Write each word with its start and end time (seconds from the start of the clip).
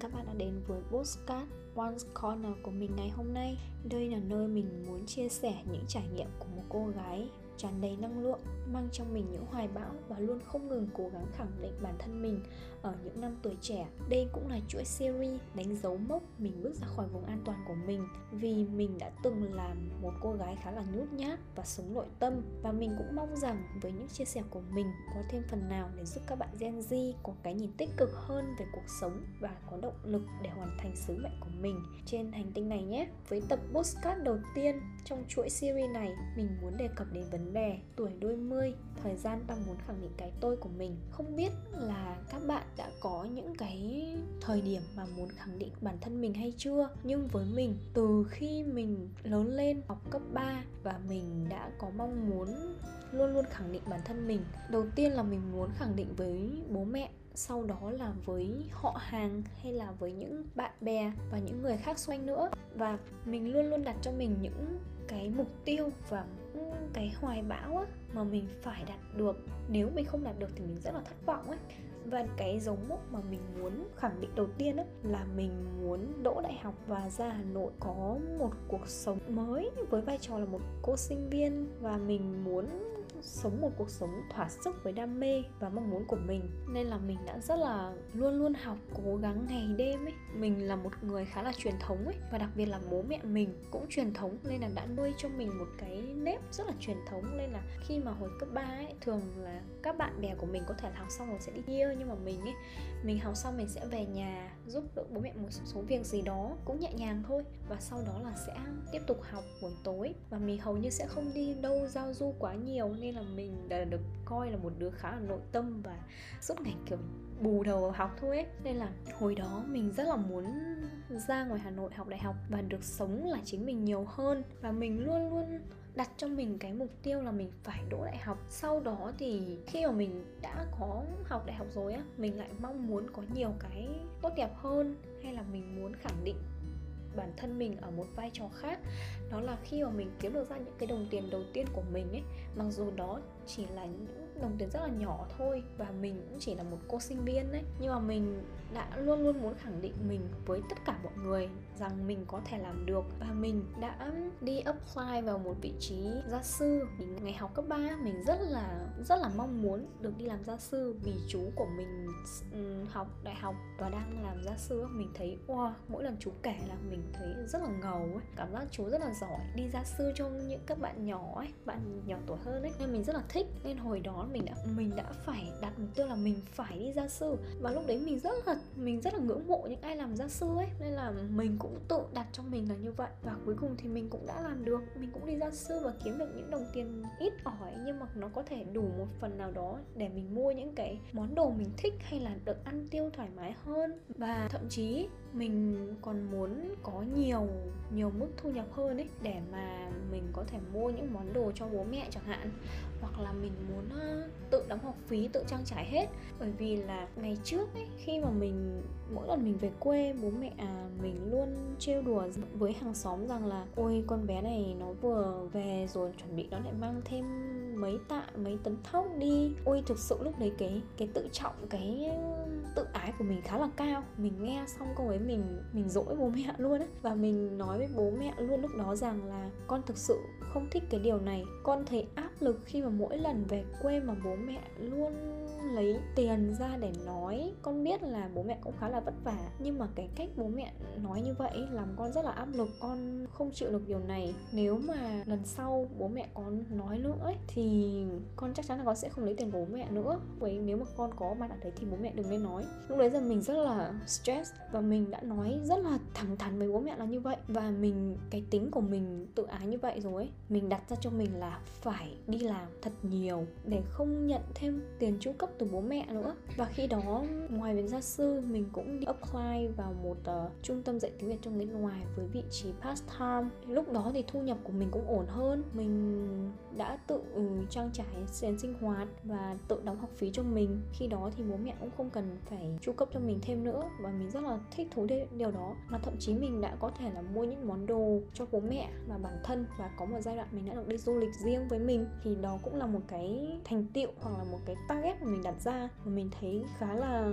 các 0.00 0.14
bạn 0.14 0.26
đã 0.26 0.32
đến 0.34 0.62
với 0.66 0.80
Postcard 0.90 1.50
One 1.74 1.94
Corner 2.22 2.52
của 2.62 2.70
mình 2.70 2.90
ngày 2.96 3.08
hôm 3.08 3.34
nay. 3.34 3.58
Đây 3.84 4.10
là 4.10 4.18
nơi 4.18 4.48
mình 4.48 4.84
muốn 4.86 5.06
chia 5.06 5.28
sẻ 5.28 5.62
những 5.72 5.84
trải 5.88 6.08
nghiệm 6.14 6.28
của 6.38 6.46
một 6.56 6.62
cô 6.68 6.86
gái 6.96 7.28
tràn 7.56 7.80
đầy 7.80 7.96
năng 7.96 8.22
lượng, 8.22 8.40
mang 8.72 8.88
trong 8.92 9.14
mình 9.14 9.26
những 9.32 9.46
hoài 9.46 9.68
bão 9.68 9.90
và 10.08 10.18
luôn 10.18 10.38
không 10.44 10.68
ngừng 10.68 10.88
cố 10.94 11.08
gắng 11.12 11.26
khẳng 11.32 11.52
định 11.60 11.72
bản 11.82 11.94
thân 11.98 12.22
mình 12.22 12.40
ở 12.82 12.94
những 13.04 13.20
năm 13.20 13.36
tuổi 13.42 13.56
trẻ. 13.60 13.86
Đây 14.08 14.28
cũng 14.32 14.48
là 14.48 14.60
chuỗi 14.68 14.84
series 14.84 15.40
đánh 15.54 15.76
dấu 15.76 15.96
mốc 15.96 16.22
mình 16.38 16.62
bước 16.62 16.74
ra 16.74 16.86
khỏi 16.86 17.06
vùng 17.12 17.24
an 17.24 17.42
toàn 17.44 17.64
của 17.68 17.74
mình 17.86 18.08
vì 18.32 18.64
mình 18.64 18.98
đã 18.98 19.10
từng 19.22 19.54
làm 19.54 19.90
một 20.02 20.12
cô 20.20 20.32
gái 20.32 20.56
khá 20.62 20.70
là 20.70 20.84
nhút 20.94 21.12
nhát 21.12 21.38
và 21.56 21.64
sống 21.64 21.94
nội 21.94 22.06
tâm 22.18 22.42
và 22.62 22.72
mình 22.72 22.94
cũng 22.98 23.16
mong 23.16 23.36
rằng 23.36 23.62
với 23.82 23.92
những 23.92 24.08
chia 24.08 24.24
sẻ 24.24 24.42
của 24.50 24.60
mình 24.70 24.86
có 25.14 25.22
thêm 25.30 25.42
phần 25.50 25.68
nào 25.68 25.90
để 25.96 26.04
giúp 26.04 26.20
các 26.26 26.38
bạn 26.38 26.48
Gen 26.58 26.80
Z 26.80 27.12
có 27.22 27.32
cái 27.42 27.54
nhìn 27.54 27.72
tích 27.72 27.90
cực 27.96 28.10
hơn 28.12 28.54
về 28.58 28.66
cuộc 28.72 28.88
sống 29.00 29.24
và 29.40 29.50
có 29.70 29.76
động 29.82 29.96
lực 30.04 30.22
để 30.42 30.50
hoàn 30.50 30.76
thành 30.78 30.96
sứ 30.96 31.16
mệnh 31.22 31.40
của 31.40 31.50
mình 31.60 31.80
trên 32.06 32.32
hành 32.32 32.52
tinh 32.54 32.68
này 32.68 32.82
nhé. 32.82 33.08
Với 33.28 33.42
tập 33.48 33.58
postcard 33.72 34.22
đầu 34.22 34.38
tiên 34.54 34.80
trong 35.04 35.24
chuỗi 35.28 35.50
series 35.50 35.90
này, 35.90 36.14
mình 36.36 36.48
muốn 36.62 36.76
đề 36.76 36.88
cập 36.96 37.06
đến 37.12 37.24
vấn 37.30 37.45
vấn 37.46 37.54
đề 37.54 37.78
tuổi 37.96 38.10
đôi 38.20 38.36
mươi, 38.36 38.74
thời 39.02 39.16
gian 39.16 39.44
ta 39.46 39.54
muốn 39.66 39.76
khẳng 39.86 40.00
định 40.00 40.10
cái 40.16 40.32
tôi 40.40 40.56
của 40.56 40.68
mình. 40.78 40.96
Không 41.10 41.36
biết 41.36 41.52
là 41.72 42.16
các 42.30 42.42
bạn 42.46 42.62
đã 42.76 42.90
có 43.00 43.26
những 43.34 43.54
cái 43.58 44.06
thời 44.40 44.60
điểm 44.60 44.82
mà 44.96 45.06
muốn 45.16 45.28
khẳng 45.28 45.58
định 45.58 45.72
bản 45.80 45.98
thân 46.00 46.20
mình 46.20 46.34
hay 46.34 46.52
chưa? 46.56 46.88
Nhưng 47.02 47.28
với 47.28 47.44
mình, 47.54 47.78
từ 47.94 48.26
khi 48.30 48.64
mình 48.64 49.08
lớn 49.22 49.48
lên 49.48 49.82
học 49.88 50.10
cấp 50.10 50.22
3 50.32 50.64
và 50.82 51.00
mình 51.08 51.46
đã 51.48 51.70
có 51.78 51.90
mong 51.96 52.30
muốn 52.30 52.48
luôn 53.12 53.34
luôn 53.34 53.44
khẳng 53.50 53.72
định 53.72 53.82
bản 53.90 54.00
thân 54.04 54.28
mình. 54.28 54.40
Đầu 54.70 54.84
tiên 54.96 55.12
là 55.12 55.22
mình 55.22 55.52
muốn 55.52 55.70
khẳng 55.78 55.96
định 55.96 56.14
với 56.16 56.62
bố 56.70 56.84
mẹ, 56.84 57.10
sau 57.34 57.62
đó 57.62 57.90
là 57.90 58.12
với 58.24 58.64
họ 58.70 58.96
hàng 59.00 59.42
hay 59.62 59.72
là 59.72 59.92
với 59.92 60.12
những 60.12 60.44
bạn 60.54 60.72
bè 60.80 61.12
và 61.32 61.38
những 61.38 61.62
người 61.62 61.76
khác 61.76 61.98
xung 61.98 62.12
quanh 62.12 62.26
nữa. 62.26 62.50
Và 62.74 62.98
mình 63.24 63.52
luôn 63.52 63.70
luôn 63.70 63.84
đặt 63.84 63.96
cho 64.02 64.12
mình 64.12 64.36
những 64.40 64.78
cái 65.08 65.28
mục 65.28 65.48
tiêu 65.64 65.90
và 66.08 66.24
cái 66.92 67.14
hoài 67.20 67.42
bão 67.42 67.76
á, 67.76 67.84
mà 68.12 68.24
mình 68.24 68.48
phải 68.62 68.84
đạt 68.88 68.98
được. 69.16 69.36
Nếu 69.68 69.90
mình 69.94 70.04
không 70.04 70.24
đạt 70.24 70.38
được 70.38 70.48
thì 70.56 70.64
mình 70.64 70.80
rất 70.80 70.94
là 70.94 71.00
thất 71.00 71.26
vọng 71.26 71.50
ấy. 71.50 71.58
Và 72.04 72.26
cái 72.36 72.60
dấu 72.60 72.78
mốc 72.88 73.12
mà 73.12 73.18
mình 73.30 73.40
muốn 73.60 73.88
khẳng 73.96 74.20
định 74.20 74.30
đầu 74.34 74.46
tiên 74.58 74.76
á, 74.76 74.84
là 75.02 75.26
mình 75.36 75.64
muốn 75.80 76.22
đỗ 76.22 76.40
đại 76.42 76.58
học 76.62 76.74
và 76.86 77.10
ra 77.10 77.28
Hà 77.28 77.42
Nội 77.42 77.72
có 77.80 78.18
một 78.38 78.50
cuộc 78.68 78.88
sống 78.88 79.18
mới 79.28 79.70
với 79.90 80.02
vai 80.02 80.18
trò 80.20 80.38
là 80.38 80.44
một 80.44 80.60
cô 80.82 80.96
sinh 80.96 81.30
viên 81.30 81.68
và 81.80 81.96
mình 81.96 82.44
muốn 82.44 82.66
sống 83.22 83.60
một 83.60 83.70
cuộc 83.76 83.90
sống 83.90 84.10
thỏa 84.34 84.48
sức 84.48 84.84
với 84.84 84.92
đam 84.92 85.20
mê 85.20 85.42
và 85.60 85.68
mong 85.68 85.90
muốn 85.90 86.04
của 86.04 86.18
mình. 86.26 86.50
Nên 86.68 86.86
là 86.86 86.98
mình 86.98 87.18
đã 87.26 87.38
rất 87.38 87.56
là 87.56 87.94
luôn 88.12 88.38
luôn 88.38 88.54
học, 88.54 88.78
cố 88.94 89.16
gắng 89.16 89.46
ngày 89.48 89.66
đêm 89.76 90.06
ấy. 90.06 90.14
Mình 90.34 90.68
là 90.68 90.76
một 90.76 90.90
người 91.02 91.24
khá 91.24 91.42
là 91.42 91.52
truyền 91.58 91.74
thống 91.80 92.04
ấy, 92.04 92.14
và 92.32 92.38
đặc 92.38 92.50
biệt 92.56 92.66
là 92.66 92.80
bố 92.90 93.02
mẹ 93.02 93.20
mình 93.22 93.62
cũng 93.70 93.86
truyền 93.88 94.14
thống, 94.14 94.38
nên 94.44 94.60
là 94.60 94.68
đã 94.74 94.86
nuôi 94.86 95.12
cho 95.18 95.28
mình 95.28 95.58
một 95.58 95.68
cái 95.78 96.02
nếp 96.16 96.40
rất 96.52 96.66
là 96.66 96.72
truyền 96.80 96.96
thống. 97.10 97.36
Nên 97.38 97.50
là 97.50 97.62
khi 97.80 97.98
mà 97.98 98.12
hồi 98.12 98.30
cấp 98.40 98.48
3 98.54 98.62
ấy, 98.62 98.94
thường 99.00 99.20
là 99.36 99.62
các 99.82 99.98
bạn 99.98 100.20
bè 100.20 100.34
của 100.34 100.46
mình 100.46 100.62
có 100.66 100.74
thể 100.74 100.90
là 100.90 100.98
học 100.98 101.08
xong 101.10 101.28
rồi 101.28 101.38
sẽ 101.40 101.52
đi 101.52 101.62
chia 101.66 101.94
nhưng 101.98 102.08
mà 102.08 102.14
mình 102.14 102.40
ấy, 102.40 102.54
mình 103.04 103.18
học 103.18 103.36
xong 103.36 103.56
mình 103.56 103.68
sẽ 103.68 103.86
về 103.86 104.06
nhà 104.06 104.52
giúp 104.66 104.84
đỡ 104.94 105.04
bố 105.10 105.20
mẹ 105.20 105.32
một 105.32 105.48
số 105.64 105.80
việc 105.80 106.06
gì 106.06 106.22
đó, 106.22 106.50
cũng 106.64 106.80
nhẹ 106.80 106.92
nhàng 106.92 107.22
thôi. 107.28 107.44
Và 107.68 107.76
sau 107.80 108.02
đó 108.06 108.20
là 108.24 108.32
sẽ 108.46 108.54
tiếp 108.92 109.00
tục 109.06 109.20
học 109.22 109.44
buổi 109.62 109.72
tối. 109.84 110.14
Và 110.30 110.38
mình 110.38 110.60
hầu 110.60 110.76
như 110.76 110.90
sẽ 110.90 111.06
không 111.06 111.30
đi 111.34 111.54
đâu 111.54 111.86
giao 111.86 112.14
du 112.14 112.34
quá 112.38 112.54
nhiều, 112.54 112.88
nên 112.88 113.05
là 113.12 113.22
mình 113.36 113.68
đã 113.68 113.84
được 113.84 114.00
coi 114.24 114.50
là 114.50 114.56
một 114.56 114.72
đứa 114.78 114.90
khá 114.90 115.10
là 115.10 115.20
nội 115.20 115.40
tâm 115.52 115.82
và 115.82 115.98
suốt 116.40 116.60
ngày 116.60 116.74
kiểu 116.86 116.98
bù 117.40 117.62
đầu 117.62 117.90
học 117.90 118.16
thôi 118.20 118.36
ấy. 118.36 118.46
Nên 118.64 118.76
là 118.76 118.90
hồi 119.18 119.34
đó 119.34 119.64
mình 119.68 119.92
rất 119.96 120.06
là 120.06 120.16
muốn 120.16 120.44
ra 121.28 121.44
ngoài 121.44 121.60
Hà 121.60 121.70
Nội 121.70 121.90
học 121.94 122.08
đại 122.08 122.20
học 122.20 122.36
và 122.48 122.62
được 122.62 122.84
sống 122.84 123.24
là 123.24 123.38
chính 123.44 123.66
mình 123.66 123.84
nhiều 123.84 124.04
hơn. 124.08 124.42
Và 124.60 124.72
mình 124.72 125.04
luôn 125.04 125.30
luôn 125.30 125.60
đặt 125.94 126.10
cho 126.16 126.28
mình 126.28 126.58
cái 126.58 126.72
mục 126.72 126.90
tiêu 127.02 127.22
là 127.22 127.30
mình 127.30 127.50
phải 127.62 127.82
đỗ 127.90 128.04
đại 128.04 128.16
học. 128.16 128.38
Sau 128.48 128.80
đó 128.80 129.12
thì 129.18 129.58
khi 129.66 129.86
mà 129.86 129.92
mình 129.92 130.24
đã 130.42 130.66
có 130.80 131.02
học 131.24 131.46
đại 131.46 131.56
học 131.56 131.66
rồi 131.70 131.92
á, 131.92 132.02
mình 132.16 132.38
lại 132.38 132.48
mong 132.58 132.86
muốn 132.86 133.06
có 133.12 133.22
nhiều 133.34 133.50
cái 133.58 133.88
tốt 134.22 134.32
đẹp 134.36 134.50
hơn 134.56 134.96
hay 135.22 135.32
là 135.32 135.42
mình 135.52 135.82
muốn 135.82 135.92
khẳng 135.94 136.24
định 136.24 136.36
bản 137.16 137.32
thân 137.36 137.58
mình 137.58 137.76
ở 137.76 137.90
một 137.90 138.06
vai 138.16 138.30
trò 138.32 138.48
khác. 138.60 138.80
Đó 139.30 139.40
là 139.40 139.56
khi 139.64 139.82
mà 139.84 139.90
mình 139.90 140.10
kiếm 140.20 140.32
được 140.32 140.50
ra 140.50 140.56
những 140.56 140.74
cái 140.78 140.86
đồng 140.86 141.06
tiền 141.10 141.30
đầu 141.30 141.42
tiên 141.52 141.66
của 141.72 141.82
mình 141.92 142.10
ấy, 142.10 142.22
mặc 142.56 142.64
dù 142.70 142.90
đó 142.96 143.20
chỉ 143.46 143.66
là 143.74 143.84
những 143.84 144.06
đồng 144.40 144.56
tiền 144.58 144.70
rất 144.70 144.80
là 144.80 144.88
nhỏ 144.88 145.26
thôi 145.38 145.62
và 145.78 145.90
mình 146.00 146.26
cũng 146.30 146.38
chỉ 146.40 146.54
là 146.54 146.62
một 146.62 146.78
cô 146.88 147.00
sinh 147.00 147.24
viên 147.24 147.52
đấy 147.52 147.62
nhưng 147.80 147.92
mà 147.92 147.98
mình 147.98 148.42
đã 148.74 148.96
luôn 148.96 149.22
luôn 149.22 149.42
muốn 149.42 149.54
khẳng 149.54 149.82
định 149.82 149.94
mình 150.08 150.20
với 150.46 150.60
tất 150.68 150.76
cả 150.86 150.98
mọi 151.04 151.12
người 151.24 151.48
rằng 151.78 152.06
mình 152.06 152.24
có 152.26 152.40
thể 152.44 152.58
làm 152.58 152.86
được. 152.86 153.04
Và 153.20 153.26
mình 153.32 153.64
đã 153.80 154.12
đi 154.40 154.60
apply 154.60 155.20
vào 155.24 155.38
một 155.38 155.54
vị 155.62 155.72
trí 155.80 156.06
gia 156.28 156.42
sư. 156.42 156.86
Thì 156.98 157.04
ngày 157.22 157.32
học 157.32 157.54
cấp 157.54 157.64
3 157.68 157.96
mình 158.02 158.22
rất 158.26 158.40
là 158.40 158.86
rất 159.04 159.16
là 159.16 159.30
mong 159.36 159.62
muốn 159.62 159.86
được 160.00 160.18
đi 160.18 160.24
làm 160.24 160.44
gia 160.44 160.56
sư 160.56 160.94
vì 161.04 161.12
chú 161.28 161.40
của 161.54 161.66
mình 161.76 162.08
ừ, 162.52 162.84
học 162.90 163.06
đại 163.24 163.34
học 163.34 163.54
và 163.78 163.88
đang 163.88 164.22
làm 164.22 164.44
gia 164.44 164.56
sư 164.56 164.86
mình 164.90 165.10
thấy, 165.14 165.38
wow, 165.46 165.72
mỗi 165.88 166.04
lần 166.04 166.16
chú 166.20 166.30
kể 166.42 166.54
là 166.68 166.74
mình 166.90 167.02
thấy 167.12 167.34
rất 167.46 167.62
là 167.62 167.68
ngầu 167.68 168.00
ấy. 168.00 168.24
Cảm 168.36 168.52
giác 168.52 168.64
chú 168.70 168.88
rất 168.88 169.00
là 169.00 169.14
giỏi, 169.20 169.40
đi 169.54 169.68
gia 169.72 169.84
sư 169.84 170.12
cho 170.14 170.28
những 170.28 170.60
các 170.66 170.78
bạn 170.78 171.06
nhỏ 171.06 171.32
ấy, 171.36 171.48
bạn 171.64 172.00
nhỏ 172.06 172.16
tuổi 172.26 172.38
hơn 172.44 172.62
ấy. 172.62 172.72
Nên 172.78 172.92
mình 172.92 173.04
rất 173.04 173.16
là 173.16 173.22
thích, 173.28 173.46
nên 173.64 173.76
hồi 173.76 174.00
đó 174.00 174.28
mình 174.32 174.44
đã 174.44 174.54
mình 174.76 174.90
đã 174.96 175.04
phải 175.24 175.52
đặt 175.62 175.78
mục 175.78 175.88
tiêu 175.94 176.06
là 176.06 176.14
mình 176.14 176.40
phải 176.52 176.78
đi 176.78 176.92
gia 176.92 177.08
sư. 177.08 177.36
Và 177.60 177.70
lúc 177.70 177.82
đấy 177.86 178.02
mình 178.04 178.18
rất 178.18 178.34
là, 178.46 178.56
mình 178.76 179.00
rất 179.00 179.14
là 179.14 179.20
ngưỡng 179.20 179.46
mộ 179.46 179.66
những 179.68 179.80
ai 179.80 179.96
làm 179.96 180.16
gia 180.16 180.28
sư 180.28 180.46
ấy. 180.56 180.66
Nên 180.80 180.92
là 180.92 181.12
mình 181.34 181.56
cũng 181.58 181.78
tự 181.88 181.98
đặt 182.14 182.26
cho 182.32 182.42
mình 182.42 182.68
là 182.68 182.74
như 182.76 182.92
vậy. 182.92 183.10
Và 183.22 183.36
cuối 183.44 183.54
cùng 183.60 183.76
thì 183.78 183.88
mình 183.88 184.08
cũng 184.10 184.26
đã 184.26 184.40
làm 184.40 184.64
được. 184.64 184.80
Mình 185.00 185.10
cũng 185.12 185.26
đi 185.26 185.36
gia 185.36 185.50
sư 185.50 185.80
và 185.84 185.92
kiếm 186.04 186.18
được 186.18 186.28
những 186.36 186.50
đồng 186.50 186.64
tiền 186.74 187.02
ít 187.18 187.32
ỏi, 187.44 187.72
nhưng 187.84 188.00
mà 188.00 188.06
nó 188.14 188.28
có 188.28 188.42
thể 188.42 188.64
đủ 188.72 188.82
một 188.98 189.06
phần 189.20 189.38
nào 189.38 189.52
đó 189.52 189.78
để 189.94 190.08
mình 190.08 190.34
mua 190.34 190.50
những 190.50 190.74
cái 190.74 191.00
món 191.12 191.34
đồ 191.34 191.50
mình 191.50 191.70
thích 191.76 191.94
hay 192.00 192.20
là 192.20 192.36
được 192.44 192.64
ăn 192.64 192.88
tiêu 192.90 193.10
thoải 193.12 193.28
mái 193.36 193.54
hơn. 193.64 194.00
Và 194.08 194.48
thậm 194.50 194.68
chí 194.68 195.08
mình 195.36 195.86
còn 196.02 196.30
muốn 196.30 196.74
có 196.82 197.02
nhiều 197.16 197.48
nhiều 197.94 198.10
mức 198.10 198.28
thu 198.36 198.50
nhập 198.50 198.66
hơn 198.72 198.96
ấy 198.96 199.08
để 199.22 199.40
mà 199.52 199.90
mình 200.10 200.22
có 200.32 200.44
thể 200.46 200.58
mua 200.72 200.90
những 200.90 201.12
món 201.12 201.32
đồ 201.32 201.52
cho 201.54 201.66
bố 201.72 201.84
mẹ 201.90 202.06
chẳng 202.10 202.24
hạn. 202.24 202.50
Hoặc 203.00 203.20
là 203.20 203.32
mình 203.32 203.52
muốn 203.68 203.84
tự 204.50 204.64
đóng 204.68 204.84
học 204.84 204.94
phí 205.06 205.28
tự 205.28 205.44
trang 205.46 205.64
trải 205.64 205.84
hết. 205.84 206.06
Bởi 206.38 206.50
vì 206.58 206.76
là 206.76 207.08
ngày 207.16 207.38
trước 207.44 207.74
ấy 207.74 207.86
khi 207.98 208.20
mà 208.20 208.30
mình 208.30 208.82
mỗi 209.14 209.28
lần 209.28 209.44
mình 209.44 209.58
về 209.58 209.70
quê 209.78 210.14
bố 210.22 210.30
mẹ 210.40 210.52
à, 210.58 210.88
mình 211.02 211.30
luôn 211.30 211.74
trêu 211.78 212.02
đùa 212.02 212.24
với 212.52 212.72
hàng 212.72 212.94
xóm 212.94 213.26
rằng 213.26 213.46
là 213.46 213.66
ôi 213.76 214.04
con 214.06 214.26
bé 214.26 214.42
này 214.42 214.76
nó 214.78 214.92
vừa 214.92 215.48
về 215.52 215.86
rồi 215.90 216.12
chuẩn 216.18 216.36
bị 216.36 216.46
nó 216.50 216.58
lại 216.58 216.72
mang 216.80 217.00
thêm 217.04 217.24
mấy 217.76 217.98
tạ, 218.08 218.26
mấy 218.36 218.58
tấn 218.64 218.76
thóc 218.82 219.06
đi. 219.18 219.52
Ui 219.64 219.82
thực 219.86 219.98
sự 219.98 220.16
lúc 220.22 220.38
đấy 220.38 220.52
cái 220.58 220.82
cái 220.96 221.08
tự 221.14 221.28
trọng, 221.32 221.54
cái 221.70 222.10
tự 222.76 222.86
ái 222.92 223.12
của 223.18 223.24
mình 223.24 223.42
khá 223.42 223.58
là 223.58 223.68
cao. 223.76 224.02
Mình 224.16 224.32
nghe 224.42 224.64
xong 224.66 224.88
câu 224.96 225.08
ấy 225.08 225.18
mình 225.18 225.62
mình 225.72 225.88
dỗi 225.88 226.16
bố 226.18 226.28
mẹ 226.28 226.54
luôn 226.58 226.80
á. 226.80 226.86
Và 227.02 227.14
mình 227.14 227.58
nói 227.58 227.78
với 227.78 227.88
bố 227.96 228.10
mẹ 228.10 228.34
luôn 228.38 228.60
lúc 228.60 228.70
đó 228.78 228.96
rằng 228.96 229.24
là, 229.24 229.50
con 229.66 229.82
thực 229.86 229.98
sự 229.98 230.18
không 230.40 230.68
thích 230.70 230.82
cái 230.90 231.00
điều 231.00 231.20
này. 231.20 231.44
Con 231.62 231.84
thấy 231.86 232.06
áp 232.14 232.30
lực 232.40 232.60
khi 232.64 232.82
mà 232.82 232.88
mỗi 232.88 233.18
lần 233.18 233.44
về 233.48 233.64
quê 233.82 234.00
mà 234.00 234.14
bố 234.24 234.36
mẹ 234.36 234.60
luôn 234.78 235.12
lấy 235.74 235.98
tiền 236.14 236.54
ra 236.58 236.76
để 236.76 236.92
nói. 237.06 237.52
Con 237.62 237.84
biết 237.84 238.02
là 238.02 238.30
bố 238.34 238.42
mẹ 238.42 238.58
cũng 238.60 238.72
khá 238.80 238.88
là 238.88 239.00
vất 239.00 239.14
vả 239.24 239.50
nhưng 239.58 239.78
mà 239.78 239.88
cái 239.94 240.08
cách 240.16 240.28
bố 240.36 240.48
mẹ 240.48 240.72
nói 241.02 241.20
như 241.20 241.34
vậy 241.38 241.66
làm 241.70 241.94
con 241.96 242.12
rất 242.12 242.24
là 242.24 242.30
áp 242.30 242.48
lực. 242.54 242.68
Con 242.80 243.26
không 243.32 243.50
chịu 243.50 243.70
được 243.70 243.88
điều 243.88 243.98
này. 243.98 244.34
Nếu 244.52 244.78
mà 244.78 245.22
lần 245.26 245.40
sau 245.44 245.88
bố 245.98 246.08
mẹ 246.08 246.28
con 246.34 246.64
nói 246.70 246.98
nữa 246.98 247.14
ấy, 247.20 247.34
thì 247.48 247.94
con 248.36 248.54
chắc 248.54 248.66
chắn 248.66 248.78
là 248.78 248.84
con 248.84 248.96
sẽ 248.96 249.08
không 249.08 249.24
lấy 249.24 249.34
tiền 249.34 249.50
của 249.50 249.58
bố 249.58 249.66
mẹ 249.72 249.90
nữa. 249.90 250.20
Vậy 250.38 250.58
nếu 250.64 250.76
mà 250.76 250.84
con 250.96 251.10
có 251.16 251.34
mà 251.34 251.46
ở 251.46 251.56
đấy 251.62 251.72
thì 251.76 251.86
bố 251.90 251.96
mẹ 252.02 252.12
đừng 252.14 252.30
nên 252.30 252.42
nói. 252.42 252.64
Lúc 252.88 252.98
đấy 252.98 253.10
giờ 253.10 253.20
mình 253.20 253.42
rất 253.42 253.54
là 253.54 253.94
stress 254.06 254.52
và 254.72 254.80
mình 254.80 255.10
đã 255.10 255.20
nói 255.22 255.60
rất 255.64 255.78
là 255.78 255.98
thẳng 256.14 256.36
thắn 256.36 256.58
với 256.58 256.68
bố 256.68 256.80
mẹ 256.80 256.96
là 256.96 257.04
như 257.04 257.20
vậy. 257.20 257.36
Và 257.48 257.70
mình 257.70 258.16
cái 258.30 258.44
tính 258.50 258.70
của 258.70 258.80
mình 258.80 259.26
tự 259.34 259.44
ái 259.44 259.66
như 259.66 259.78
vậy 259.78 260.00
rồi 260.00 260.22
ấy 260.22 260.30
mình 260.48 260.68
đặt 260.68 260.90
ra 260.90 260.96
cho 261.00 261.10
mình 261.10 261.38
là 261.38 261.60
phải 261.64 262.16
đi 262.26 262.38
làm 262.38 262.68
thật 262.82 262.92
nhiều 263.02 263.46
để 263.64 263.82
không 263.88 264.26
nhận 264.26 264.42
thêm 264.54 264.82
tiền 264.98 265.16
chu 265.20 265.32
cấp 265.38 265.50
từ 265.58 265.66
bố 265.72 265.80
mẹ 265.80 266.06
nữa. 266.12 266.34
Và 266.56 266.64
khi 266.64 266.86
đó 266.86 267.24
ngoài 267.50 267.74
việc 267.74 267.86
gia 267.86 268.00
sư 268.00 268.40
mình 268.40 268.68
cũng 268.72 269.00
đi 269.00 269.06
apply 269.06 269.68
vào 269.76 269.94
một 270.02 270.16
uh, 270.20 270.52
trung 270.62 270.82
tâm 270.82 271.00
dạy 271.00 271.10
tiếng 271.18 271.30
việt 271.30 271.38
trong 271.42 271.58
nước 271.58 271.66
ngoài 271.72 272.02
với 272.16 272.26
vị 272.26 272.42
trí 272.50 272.68
part 272.80 273.02
time 273.18 273.48
lúc 273.66 273.92
đó 273.92 274.10
thì 274.14 274.24
thu 274.26 274.40
nhập 274.40 274.58
của 274.64 274.72
mình 274.72 274.88
cũng 274.90 275.06
ổn 275.06 275.26
hơn. 275.28 275.62
Mình 275.72 276.52
đã 276.76 276.98
tự 277.06 277.22
ừ, 277.34 277.42
trang 277.70 277.90
trải 277.92 278.06
tiền 278.40 278.58
sinh 278.58 278.74
hoạt 278.80 279.08
và 279.24 279.56
tự 279.68 279.80
đóng 279.84 279.98
học 279.98 280.10
phí 280.16 280.30
cho 280.32 280.42
mình. 280.42 280.80
Khi 280.92 281.06
đó 281.06 281.30
thì 281.36 281.44
bố 281.44 281.56
mẹ 281.56 281.74
cũng 281.80 281.90
không 281.96 282.10
cần 282.10 282.36
phải 282.44 282.78
chu 282.80 282.92
cấp 282.92 283.08
cho 283.12 283.20
mình 283.20 283.38
thêm 283.42 283.64
nữa 283.64 283.82
và 284.00 284.10
mình 284.10 284.30
rất 284.30 284.42
là 284.42 284.58
thích 284.70 284.88
thú 284.90 285.06
điều 285.36 285.50
đó. 285.50 285.74
Mà 285.88 285.98
thậm 285.98 286.14
chí 286.18 286.34
mình 286.34 286.60
đã 286.60 286.76
có 286.80 286.90
thể 286.98 287.10
là 287.10 287.22
mua 287.22 287.44
những 287.44 287.68
món 287.68 287.86
đồ 287.86 288.20
cho 288.34 288.46
bố 288.52 288.60
mẹ 288.60 288.90
và 289.08 289.18
bản 289.18 289.38
thân 289.44 289.66
và 289.78 289.90
có 289.98 290.04
một 290.04 290.18
giai 290.20 290.36
đoạn 290.36 290.48
mình 290.52 290.66
đã 290.66 290.74
được 290.74 290.88
đi 290.88 290.96
du 290.96 291.18
lịch 291.18 291.34
riêng 291.44 291.68
với 291.68 291.78
mình, 291.78 292.06
thì 292.24 292.34
đó 292.34 292.58
cũng 292.62 292.74
là 292.74 292.86
một 292.86 293.00
cái 293.08 293.58
thành 293.64 293.86
tiệu 293.92 294.12
hoặc 294.20 294.38
là 294.38 294.44
một 294.44 294.58
cái 294.66 294.76
target 294.88 295.22
mà 295.22 295.26
mình 295.30 295.42
đặt 295.42 295.60
ra 295.60 295.88
và 296.04 296.10
mình 296.10 296.30
thấy 296.40 296.64
khá 296.78 296.94
là 296.94 297.28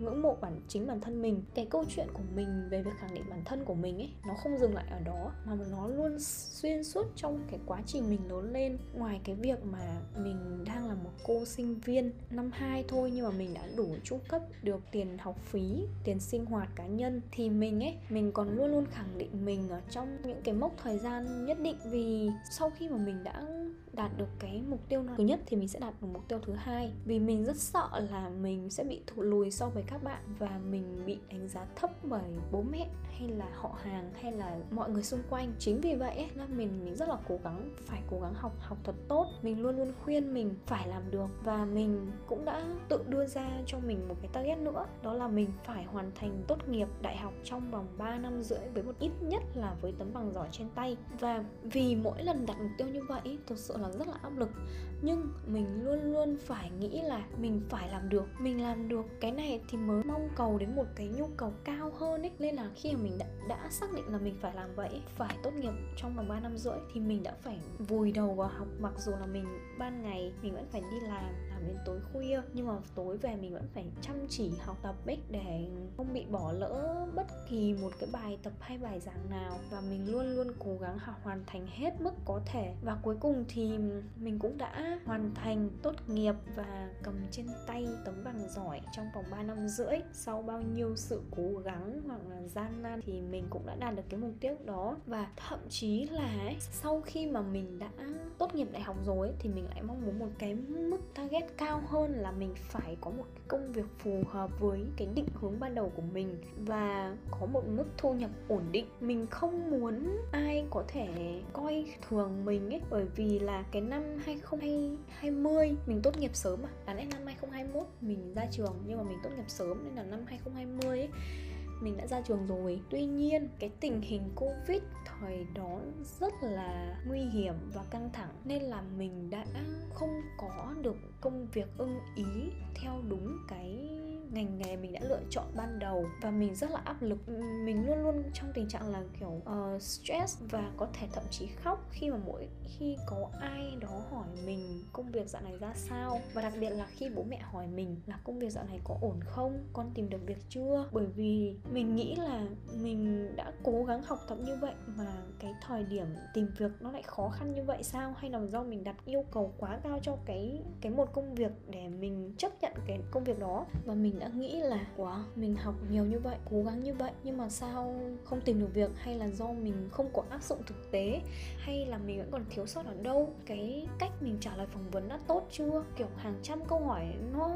ngưỡng 0.00 0.22
mộ 0.22 0.36
bản, 0.40 0.60
chính 0.68 0.86
bản 0.86 1.00
thân 1.00 1.22
mình. 1.22 1.42
Cái 1.54 1.66
câu 1.66 1.84
chuyện 1.88 2.06
của 2.12 2.22
mình 2.34 2.68
về 2.70 2.82
việc 2.82 2.90
khẳng 2.98 3.14
định 3.14 3.24
bản 3.30 3.42
thân 3.44 3.64
của 3.64 3.74
mình 3.74 3.96
ấy, 3.96 4.10
nó 4.26 4.34
không 4.34 4.58
dừng 4.58 4.74
lại 4.74 4.86
ở 4.90 5.00
đó, 5.00 5.32
mà 5.44 5.56
nó 5.70 5.86
luôn 5.86 6.16
xuyên 6.18 6.84
suốt 6.84 7.06
trong 7.16 7.40
cái 7.50 7.60
quá 7.66 7.82
trình 7.86 8.10
mình 8.10 8.28
lớn 8.28 8.52
lên 8.52 8.71
ngoài 8.94 9.20
cái 9.24 9.34
việc 9.34 9.64
mà 9.64 10.00
mình 10.16 10.64
đang 10.64 10.88
là 10.88 10.94
một 10.94 11.10
cô 11.24 11.44
sinh 11.44 11.74
viên 11.74 12.12
năm 12.30 12.50
2 12.52 12.84
thôi 12.88 13.10
nhưng 13.14 13.24
mà 13.24 13.30
mình 13.30 13.54
đã 13.54 13.66
đủ 13.76 13.86
chu 14.04 14.18
cấp 14.28 14.42
được 14.62 14.80
tiền 14.90 15.18
học 15.18 15.36
phí 15.44 15.86
tiền 16.04 16.20
sinh 16.20 16.46
hoạt 16.46 16.68
cá 16.76 16.86
nhân 16.86 17.20
thì 17.30 17.50
mình 17.50 17.82
ấy 17.82 17.94
mình 18.08 18.32
còn 18.32 18.56
luôn 18.56 18.70
luôn 18.70 18.86
khẳng 18.92 19.18
định 19.18 19.44
mình 19.44 19.68
ở 19.68 19.80
trong 19.90 20.16
những 20.24 20.40
cái 20.44 20.54
mốc 20.54 20.72
thời 20.82 20.98
gian 20.98 21.46
nhất 21.46 21.58
định. 21.60 21.76
Vì 21.84 22.30
sau 22.50 22.70
khi 22.70 22.88
mà 22.88 22.96
mình 22.96 23.24
đã 23.24 23.42
đạt 23.92 24.10
được 24.18 24.28
cái 24.38 24.62
mục 24.68 24.88
tiêu 24.88 25.04
thứ 25.16 25.24
nhất 25.24 25.40
thì 25.46 25.56
mình 25.56 25.68
sẽ 25.68 25.78
đạt 25.78 25.94
được 26.00 26.08
mục 26.12 26.28
tiêu 26.28 26.38
thứ 26.46 26.52
hai. 26.52 26.92
Vì 27.04 27.18
mình 27.18 27.44
rất 27.44 27.56
sợ 27.56 27.88
là 28.10 28.28
mình 28.28 28.70
sẽ 28.70 28.84
bị 28.84 29.00
thụt 29.06 29.24
lùi 29.24 29.50
so 29.50 29.68
với 29.68 29.82
các 29.86 30.02
bạn 30.02 30.22
và 30.38 30.60
mình 30.70 31.02
bị 31.06 31.18
đánh 31.30 31.48
giá 31.48 31.66
thấp 31.76 31.90
bởi 32.04 32.32
bố 32.52 32.62
mẹ 32.62 32.88
hay 33.18 33.28
là 33.28 33.48
họ 33.54 33.78
hàng 33.82 34.10
hay 34.22 34.32
là 34.32 34.58
mọi 34.70 34.90
người 34.90 35.02
xung 35.02 35.22
quanh. 35.30 35.52
Chính 35.58 35.80
vì 35.80 35.94
vậy 35.94 36.14
ấy, 36.14 36.28
là 36.34 36.46
mình 36.46 36.84
mình 36.84 36.96
rất 36.96 37.08
là 37.08 37.16
cố 37.28 37.38
gắng 37.44 37.70
phải 37.86 38.02
cố 38.10 38.20
gắng 38.20 38.34
học 38.34 38.52
học 38.62 38.78
thật 38.84 38.94
tốt 39.08 39.26
mình 39.42 39.62
luôn 39.62 39.76
luôn 39.76 39.92
khuyên 40.04 40.34
mình 40.34 40.54
phải 40.66 40.88
làm 40.88 41.10
được 41.10 41.28
và 41.44 41.64
mình 41.64 42.10
cũng 42.26 42.44
đã 42.44 42.62
tự 42.88 43.04
đưa 43.08 43.26
ra 43.26 43.50
cho 43.66 43.78
mình 43.78 44.08
một 44.08 44.14
cái 44.22 44.30
target 44.32 44.58
nữa 44.58 44.86
đó 45.02 45.14
là 45.14 45.28
mình 45.28 45.50
phải 45.64 45.84
hoàn 45.84 46.10
thành 46.14 46.42
tốt 46.48 46.68
nghiệp 46.68 46.88
đại 47.02 47.16
học 47.16 47.32
trong 47.44 47.70
vòng 47.70 47.86
3 47.98 48.18
năm 48.18 48.42
rưỡi 48.42 48.68
với 48.74 48.82
một 48.82 48.92
ít 48.98 49.10
nhất 49.20 49.42
là 49.54 49.74
với 49.80 49.94
tấm 49.98 50.12
bằng 50.14 50.32
giỏi 50.32 50.48
trên 50.52 50.68
tay. 50.74 50.96
Và 51.20 51.44
vì 51.62 51.96
mỗi 51.96 52.22
lần 52.22 52.46
đặt 52.46 52.56
mục 52.60 52.70
tiêu 52.78 52.88
như 52.88 53.02
vậy 53.08 53.38
thực 53.46 53.58
sự 53.58 53.76
là 53.76 53.90
rất 53.90 54.08
là 54.08 54.14
áp 54.22 54.38
lực. 54.38 54.50
Nhưng 55.02 55.28
mình 55.46 55.84
luôn 55.84 56.12
luôn 56.12 56.36
phải 56.40 56.70
nghĩ 56.70 57.02
là 57.02 57.24
mình 57.40 57.62
phải 57.68 57.88
làm 57.88 58.08
được. 58.08 58.24
Mình 58.40 58.62
làm 58.62 58.88
được 58.88 59.06
cái 59.20 59.32
này 59.32 59.60
thì 59.68 59.78
mới 59.78 60.04
mong 60.04 60.28
cầu 60.36 60.58
đến 60.58 60.76
một 60.76 60.86
cái 60.96 61.08
nhu 61.08 61.28
cầu 61.36 61.52
cao 61.64 61.92
hơn 61.98 62.22
ấy. 62.22 62.30
Nên 62.38 62.54
là 62.54 62.70
khi 62.74 62.92
mà 62.92 62.98
mình 63.02 63.18
đã, 63.18 63.26
đã 63.48 63.68
xác 63.70 63.92
định 63.92 64.12
là 64.12 64.18
mình 64.18 64.34
phải 64.40 64.54
làm 64.54 64.74
vậy 64.74 65.00
phải 65.16 65.36
tốt 65.42 65.50
nghiệp 65.54 65.72
trong 65.96 66.16
vòng 66.16 66.28
3 66.28 66.40
năm 66.40 66.56
rưỡi 66.56 66.78
thì 66.94 67.00
mình 67.00 67.22
đã 67.22 67.34
phải 67.42 67.58
vùi 67.78 68.12
đầu 68.12 68.34
vào 68.34 68.48
học 68.58 68.68
mặc 68.80 68.92
dù 68.98 69.12
là 69.12 69.26
mình 69.26 69.44
ban 69.78 70.02
ngày 70.02 70.34
mình 70.42 70.54
vẫn 70.54 70.66
phải 70.72 70.80
đi 70.90 71.00
làm 71.00 71.51
làm 71.62 71.68
đến 71.68 71.76
tối 71.84 72.00
khuya, 72.12 72.40
nhưng 72.52 72.66
mà 72.66 72.74
tối 72.94 73.16
về 73.16 73.36
mình 73.36 73.52
vẫn 73.52 73.68
phải 73.74 73.84
chăm 74.00 74.16
chỉ 74.28 74.50
học 74.58 74.76
tập 74.82 74.94
ấy 75.06 75.18
để 75.30 75.68
không 75.96 76.12
bị 76.12 76.24
bỏ 76.30 76.52
lỡ 76.52 77.06
bất 77.14 77.26
kỳ 77.50 77.74
một 77.74 77.92
cái 78.00 78.08
bài 78.12 78.38
tập 78.42 78.52
hay 78.60 78.78
bài 78.78 79.00
giảng 79.00 79.30
nào. 79.30 79.58
Và 79.70 79.80
mình 79.80 80.12
luôn 80.12 80.36
luôn 80.36 80.46
cố 80.58 80.76
gắng 80.80 80.98
học 80.98 81.16
hoàn 81.22 81.44
thành 81.46 81.66
hết 81.66 82.00
mức 82.00 82.14
có 82.24 82.40
thể. 82.46 82.74
Và 82.84 82.98
cuối 83.02 83.16
cùng 83.20 83.44
thì 83.48 83.78
mình 84.16 84.38
cũng 84.38 84.58
đã 84.58 84.98
hoàn 85.04 85.34
thành 85.34 85.70
tốt 85.82 85.94
nghiệp 86.06 86.34
và 86.56 86.90
cầm 87.02 87.14
trên 87.30 87.46
tay 87.66 87.88
tấm 88.04 88.24
bằng 88.24 88.48
giỏi 88.50 88.80
trong 88.92 89.06
vòng 89.14 89.24
3 89.30 89.42
năm 89.42 89.68
rưỡi. 89.68 89.96
Sau 90.12 90.42
bao 90.42 90.62
nhiêu 90.62 90.96
sự 90.96 91.22
cố 91.36 91.58
gắng 91.64 92.00
hoặc 92.06 92.20
là 92.30 92.42
gian 92.42 92.82
nan 92.82 93.00
thì 93.06 93.20
mình 93.20 93.44
cũng 93.50 93.66
đã 93.66 93.74
đạt 93.74 93.96
được 93.96 94.02
cái 94.08 94.20
mục 94.20 94.32
tiêu 94.40 94.56
đó. 94.64 94.96
Và 95.06 95.26
thậm 95.36 95.58
chí 95.68 96.06
là 96.06 96.52
sau 96.58 97.00
khi 97.00 97.26
mà 97.26 97.40
mình 97.40 97.78
đã 97.78 97.90
tốt 98.38 98.54
nghiệp 98.54 98.68
đại 98.72 98.82
học 98.82 98.96
rồi 99.06 99.32
thì 99.38 99.48
mình 99.48 99.64
lại 99.64 99.82
mong 99.82 100.06
muốn 100.06 100.18
một 100.18 100.28
cái 100.38 100.54
mức 100.54 100.98
target 101.14 101.51
cao 101.56 101.82
hơn 101.86 102.12
là 102.12 102.30
mình 102.30 102.54
phải 102.54 102.96
có 103.00 103.10
một 103.10 103.24
cái 103.34 103.42
công 103.48 103.72
việc 103.72 103.86
phù 103.98 104.22
hợp 104.30 104.60
với 104.60 104.80
cái 104.96 105.08
định 105.14 105.26
hướng 105.34 105.60
ban 105.60 105.74
đầu 105.74 105.92
của 105.96 106.02
mình 106.12 106.36
và 106.56 107.16
có 107.30 107.46
một 107.46 107.62
mức 107.68 107.84
thu 107.96 108.14
nhập 108.14 108.30
ổn 108.48 108.62
định. 108.72 108.86
Mình 109.00 109.26
không 109.26 109.70
muốn 109.70 110.18
ai 110.32 110.64
có 110.70 110.84
thể 110.88 111.08
coi 111.52 111.86
thường 112.08 112.44
mình 112.44 112.70
ấy, 112.70 112.80
bởi 112.90 113.04
vì 113.16 113.38
là 113.38 113.64
cái 113.72 113.82
năm 113.82 114.02
2020 114.24 115.76
mình 115.86 116.02
tốt 116.02 116.18
nghiệp 116.18 116.30
sớm 116.34 116.62
à? 116.62 116.70
mà 116.86 116.94
đáng 116.94 116.96
lẽ 116.96 117.04
năm 117.04 117.26
2021 117.26 117.86
mình 118.00 118.34
ra 118.34 118.46
trường 118.50 118.74
nhưng 118.86 118.98
mà 118.98 119.04
mình 119.04 119.18
tốt 119.22 119.30
nghiệp 119.36 119.48
sớm 119.48 119.84
nên 119.84 119.94
là 119.94 120.02
năm 120.02 120.20
2020 120.26 120.98
ấy 120.98 121.08
mình 121.82 121.96
đã 121.96 122.06
ra 122.06 122.20
trường 122.20 122.46
rồi. 122.46 122.80
Tuy 122.90 123.04
nhiên, 123.04 123.48
cái 123.58 123.70
tình 123.80 124.00
hình 124.02 124.22
covid 124.36 124.82
thời 125.04 125.46
đó 125.54 125.80
rất 126.20 126.32
là 126.42 127.00
nguy 127.06 127.20
hiểm 127.20 127.54
và 127.74 127.84
căng 127.90 128.10
thẳng, 128.12 128.30
nên 128.44 128.62
là 128.62 128.82
mình 128.82 129.30
đã 129.30 129.44
không 129.94 130.20
có 130.38 130.74
được 130.82 130.96
công 131.20 131.46
việc 131.52 131.66
ưng 131.78 131.98
ý 132.16 132.24
theo 132.74 133.02
đúng 133.08 133.38
cái 133.48 133.91
ngành 134.32 134.58
nghề 134.58 134.76
mình 134.76 134.92
đã 134.92 135.00
lựa 135.02 135.20
chọn 135.30 135.46
ban 135.56 135.78
đầu 135.78 136.06
và 136.22 136.30
mình 136.30 136.54
rất 136.54 136.70
là 136.70 136.80
áp 136.84 137.02
lực. 137.02 137.28
Mình 137.64 137.86
luôn 137.86 138.02
luôn 138.02 138.22
trong 138.34 138.52
tình 138.54 138.68
trạng 138.68 138.88
là 138.88 139.02
kiểu 139.20 139.28
uh, 139.28 139.82
stress 139.82 140.42
và 140.50 140.72
có 140.76 140.88
thể 140.92 141.08
thậm 141.12 141.24
chí 141.30 141.46
khóc 141.46 141.86
khi 141.90 142.10
mà 142.10 142.16
mỗi 142.26 142.48
khi 142.64 142.96
có 143.06 143.30
ai 143.40 143.76
đó 143.80 144.02
hỏi 144.10 144.26
mình 144.46 144.84
công 144.92 145.12
việc 145.12 145.28
dạo 145.28 145.42
này 145.42 145.58
ra 145.58 145.72
sao. 145.74 146.20
Và 146.34 146.42
đặc 146.42 146.52
biệt 146.60 146.70
là 146.70 146.86
khi 146.86 147.10
bố 147.14 147.22
mẹ 147.22 147.38
hỏi 147.38 147.66
mình 147.66 147.96
là 148.06 148.18
công 148.24 148.38
việc 148.38 148.50
dạo 148.50 148.64
này 148.64 148.80
có 148.84 148.98
ổn 149.00 149.20
không? 149.24 149.58
Con 149.72 149.90
tìm 149.94 150.10
được 150.10 150.26
việc 150.26 150.38
chưa? 150.48 150.88
Bởi 150.92 151.06
vì 151.06 151.56
mình 151.72 151.96
nghĩ 151.96 152.14
là 152.14 152.44
mình 152.74 153.32
đã 153.36 153.52
cố 153.62 153.84
gắng 153.84 154.02
học 154.02 154.18
tập 154.28 154.38
như 154.44 154.56
vậy 154.60 154.74
mà 154.86 155.22
cái 155.38 155.54
thời 155.66 155.84
điểm 155.84 156.06
tìm 156.34 156.46
việc 156.58 156.70
nó 156.80 156.92
lại 156.92 157.02
khó 157.02 157.28
khăn 157.28 157.54
như 157.54 157.62
vậy 157.62 157.82
sao? 157.82 158.14
Hay 158.18 158.30
là 158.30 158.46
do 158.46 158.62
mình 158.62 158.84
đặt 158.84 158.96
yêu 159.04 159.24
cầu 159.30 159.52
quá 159.58 159.78
cao 159.82 159.98
cho 160.02 160.16
cái 160.24 160.62
cái 160.80 160.92
một 160.92 161.12
công 161.12 161.34
việc 161.34 161.52
để 161.70 161.88
mình 161.88 162.34
chấp 162.38 162.52
nhận 162.60 162.72
cái 162.86 163.00
công 163.10 163.24
việc 163.24 163.38
đó? 163.38 163.66
Và 163.84 163.94
mình 163.94 164.18
đã 164.22 164.28
nghĩ 164.28 164.60
là, 164.60 164.86
quá, 164.96 165.24
mình 165.36 165.56
học 165.56 165.74
nhiều 165.90 166.04
như 166.04 166.18
vậy, 166.18 166.36
cố 166.50 166.62
gắng 166.62 166.82
như 166.82 166.94
vậy, 166.94 167.12
nhưng 167.22 167.36
mà 167.36 167.48
sao 167.48 168.00
không 168.24 168.40
tìm 168.40 168.60
được 168.60 168.74
việc? 168.74 168.90
Hay 168.96 169.14
là 169.14 169.28
do 169.28 169.52
mình 169.52 169.88
không 169.90 170.10
có 170.12 170.22
áp 170.30 170.42
dụng 170.42 170.62
thực 170.66 170.90
tế? 170.90 171.20
Hay 171.58 171.86
là 171.86 171.98
mình 171.98 172.18
vẫn 172.18 172.28
còn 172.30 172.44
thiếu 172.50 172.66
sót 172.66 172.86
ở 172.86 172.94
đâu? 173.02 173.34
Cái 173.46 173.86
cách 173.98 174.10
mình 174.20 174.36
trả 174.40 174.56
lời 174.56 174.66
phỏng 174.66 174.90
vấn 174.90 175.08
đã 175.08 175.18
tốt 175.26 175.46
chưa? 175.50 175.84
Kiểu, 175.96 176.06
hàng 176.16 176.38
trăm 176.42 176.60
câu 176.68 176.80
hỏi 176.80 177.04
nó 177.32 177.50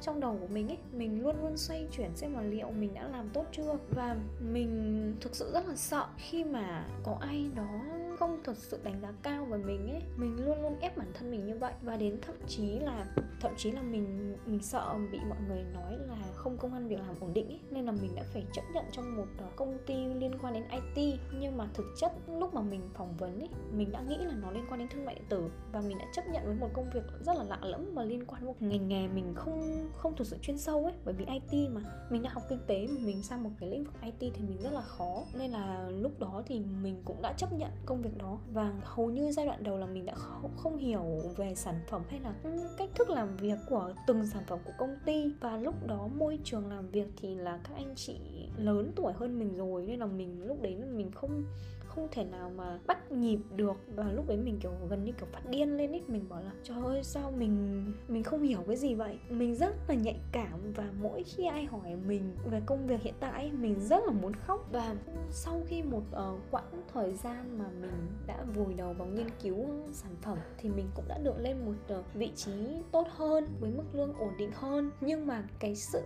trong 0.00 0.20
đầu 0.20 0.36
của 0.40 0.46
mình 0.46 0.68
ấy, 0.68 0.78
mình 0.92 1.22
luôn 1.22 1.36
luôn 1.42 1.56
xoay 1.56 1.86
chuyển 1.92 2.16
xem 2.16 2.34
là 2.34 2.42
liệu 2.42 2.70
mình 2.70 2.94
đã 2.94 3.08
làm 3.08 3.28
tốt 3.28 3.44
chưa? 3.52 3.78
Và 3.90 4.16
mình 4.40 5.14
thực 5.20 5.34
sự 5.36 5.50
rất 5.52 5.68
là 5.68 5.76
sợ 5.76 6.06
khi 6.16 6.44
mà 6.44 6.88
có 7.02 7.16
ai 7.20 7.50
đó 7.54 7.80
không 8.16 8.40
thật 8.44 8.56
sự 8.56 8.80
đánh 8.82 9.00
giá 9.00 9.12
cao 9.22 9.44
về 9.44 9.58
mình 9.58 9.90
ấy. 9.90 10.02
Mình 10.16 10.44
luôn 10.44 10.62
luôn 10.62 10.80
ép 10.80 10.96
bản 10.96 11.12
thân 11.14 11.30
mình 11.30 11.46
như 11.46 11.58
vậy. 11.58 11.72
Và 11.82 11.96
đến 11.96 12.18
thậm 12.22 12.36
chí 12.46 12.78
là 12.78 13.06
thậm 13.40 13.52
chí 13.56 13.70
là 13.70 13.82
mình 13.82 14.36
mình 14.46 14.62
sợ 14.62 14.94
bị 15.12 15.18
mọi 15.28 15.38
người 15.48 15.64
nói 15.74 15.96
là 16.08 16.16
không 16.34 16.56
công 16.58 16.74
ăn 16.74 16.88
việc 16.88 16.98
làm 16.98 17.14
ổn 17.20 17.34
định 17.34 17.48
ấy, 17.48 17.60
nên 17.70 17.84
là 17.84 17.92
mình 17.92 18.14
đã 18.14 18.22
phải 18.32 18.44
chấp 18.52 18.62
nhận 18.74 18.84
trong 18.92 19.16
một 19.16 19.26
ờ, 19.38 19.46
công 19.56 19.78
ty 19.86 19.94
liên 19.94 20.38
quan 20.42 20.54
đến 20.54 20.64
IT 20.70 21.18
nhưng 21.40 21.56
mà 21.56 21.68
thực 21.74 21.86
chất 22.00 22.12
lúc 22.28 22.54
mà 22.54 22.60
mình 22.60 22.80
phỏng 22.94 23.16
vấn 23.16 23.40
ấy 23.40 23.48
mình 23.72 23.92
đã 23.92 24.00
nghĩ 24.00 24.16
là 24.16 24.34
nó 24.42 24.50
liên 24.50 24.64
quan 24.68 24.78
đến 24.78 24.88
thương 24.88 25.04
mại 25.04 25.14
điện 25.14 25.24
tử. 25.28 25.50
Và 25.72 25.80
mình 25.80 25.98
đã 25.98 26.04
chấp 26.12 26.22
nhận 26.32 26.46
với 26.46 26.54
một 26.54 26.68
công 26.72 26.90
việc 26.94 27.02
rất 27.20 27.36
là 27.36 27.44
lạ 27.44 27.58
lẫm 27.62 27.94
và 27.94 28.04
liên 28.04 28.24
quan 28.26 28.46
một 28.46 28.62
ngành 28.62 28.88
nghề 28.88 29.08
mình 29.08 29.34
không 29.34 29.88
không 29.96 30.16
thực 30.16 30.26
sự 30.26 30.36
chuyên 30.42 30.58
sâu 30.58 30.84
ấy. 30.84 30.94
Bởi 31.04 31.14
vì 31.14 31.24
IT 31.24 31.70
mà 31.70 31.80
mình 32.10 32.22
đã 32.22 32.30
học 32.32 32.42
kinh 32.48 32.60
tế 32.66 32.86
mà 32.86 33.00
mình 33.00 33.22
sang 33.22 33.42
một 33.42 33.50
cái 33.60 33.68
lĩnh 33.70 33.84
vực 33.84 33.94
IT 34.02 34.32
thì 34.34 34.42
mình 34.48 34.58
rất 34.62 34.72
là 34.72 34.82
khó. 34.82 35.22
Nên 35.38 35.50
là 35.50 35.88
lúc 35.88 36.18
đó 36.18 36.42
thì 36.46 36.60
mình 36.82 37.02
cũng 37.04 37.22
đã 37.22 37.32
chấp 37.32 37.52
nhận 37.52 37.70
công 37.86 38.02
việc 38.04 38.18
đó. 38.18 38.38
Và 38.52 38.72
hầu 38.82 39.10
như 39.10 39.32
giai 39.32 39.46
đoạn 39.46 39.62
đầu 39.64 39.78
là 39.78 39.86
mình 39.86 40.06
đã 40.06 40.14
không, 40.14 40.50
không 40.56 40.76
hiểu 40.78 41.04
về 41.36 41.54
sản 41.54 41.74
phẩm 41.88 42.02
hay 42.08 42.20
là 42.20 42.34
cách 42.78 42.90
thức 42.94 43.10
làm 43.10 43.36
việc 43.36 43.58
của 43.68 43.92
từng 44.06 44.26
sản 44.26 44.42
phẩm 44.46 44.58
của 44.64 44.72
công 44.78 44.96
ty. 45.04 45.32
Và 45.40 45.56
lúc 45.56 45.86
đó 45.86 46.08
môi 46.14 46.38
trường 46.44 46.68
làm 46.68 46.90
việc 46.90 47.06
thì 47.16 47.34
là 47.34 47.60
các 47.64 47.74
anh 47.74 47.94
chị 47.96 48.16
lớn 48.56 48.92
tuổi 48.96 49.12
hơn 49.12 49.38
mình 49.38 49.56
rồi 49.56 49.86
nên 49.86 49.98
là 50.00 50.06
mình 50.06 50.42
lúc 50.46 50.62
đấy 50.62 50.76
mình 50.76 51.10
không 51.10 51.44
không 51.94 52.08
thể 52.10 52.24
nào 52.24 52.50
mà 52.56 52.78
bắt 52.86 53.12
nhịp 53.12 53.38
được. 53.56 53.76
Và 53.96 54.12
lúc 54.12 54.28
đấy 54.28 54.36
mình 54.36 54.58
kiểu 54.60 54.72
gần 54.88 55.04
như 55.04 55.12
kiểu 55.12 55.26
phát 55.32 55.50
điên 55.50 55.76
lên 55.76 55.92
ấy 55.92 56.02
mình 56.08 56.28
bảo 56.28 56.40
là 56.40 56.50
trời 56.62 56.78
ơi 56.84 57.02
sao 57.04 57.30
mình 57.30 57.84
mình 58.08 58.22
không 58.22 58.42
hiểu 58.42 58.60
cái 58.66 58.76
gì 58.76 58.94
vậy? 58.94 59.18
Mình 59.30 59.54
rất 59.54 59.74
là 59.88 59.94
nhạy 59.94 60.20
cảm 60.32 60.72
và 60.74 60.90
mỗi 61.02 61.22
khi 61.22 61.46
ai 61.46 61.64
hỏi 61.64 61.96
mình 62.06 62.36
về 62.50 62.60
công 62.66 62.86
việc 62.86 63.02
hiện 63.02 63.14
tại 63.20 63.50
mình 63.52 63.80
rất 63.80 64.04
là 64.06 64.12
muốn 64.12 64.32
khóc. 64.32 64.68
Và 64.72 64.94
sau 65.30 65.62
khi 65.66 65.82
một 65.82 66.02
uh, 66.10 66.40
quãng 66.50 66.82
thời 66.92 67.14
gian 67.14 67.58
mà 67.58 67.64
mình 67.80 68.06
đã 68.26 68.44
vùi 68.54 68.74
đầu 68.74 68.92
vào 68.92 69.08
nghiên 69.08 69.26
cứu 69.42 69.66
sản 69.92 70.16
phẩm 70.22 70.38
thì 70.58 70.68
mình 70.68 70.86
cũng 70.94 71.04
đã 71.08 71.18
được 71.18 71.38
lên 71.38 71.66
một 71.66 71.94
uh, 71.98 72.14
vị 72.14 72.32
trí 72.36 72.52
tốt 72.92 73.06
hơn 73.10 73.46
với 73.60 73.70
mức 73.70 73.84
lương 73.92 74.12
ổn 74.18 74.30
định 74.38 74.50
hơn. 74.54 74.90
Nhưng 75.00 75.26
mà 75.26 75.44
cái 75.58 75.76
sự 75.76 76.02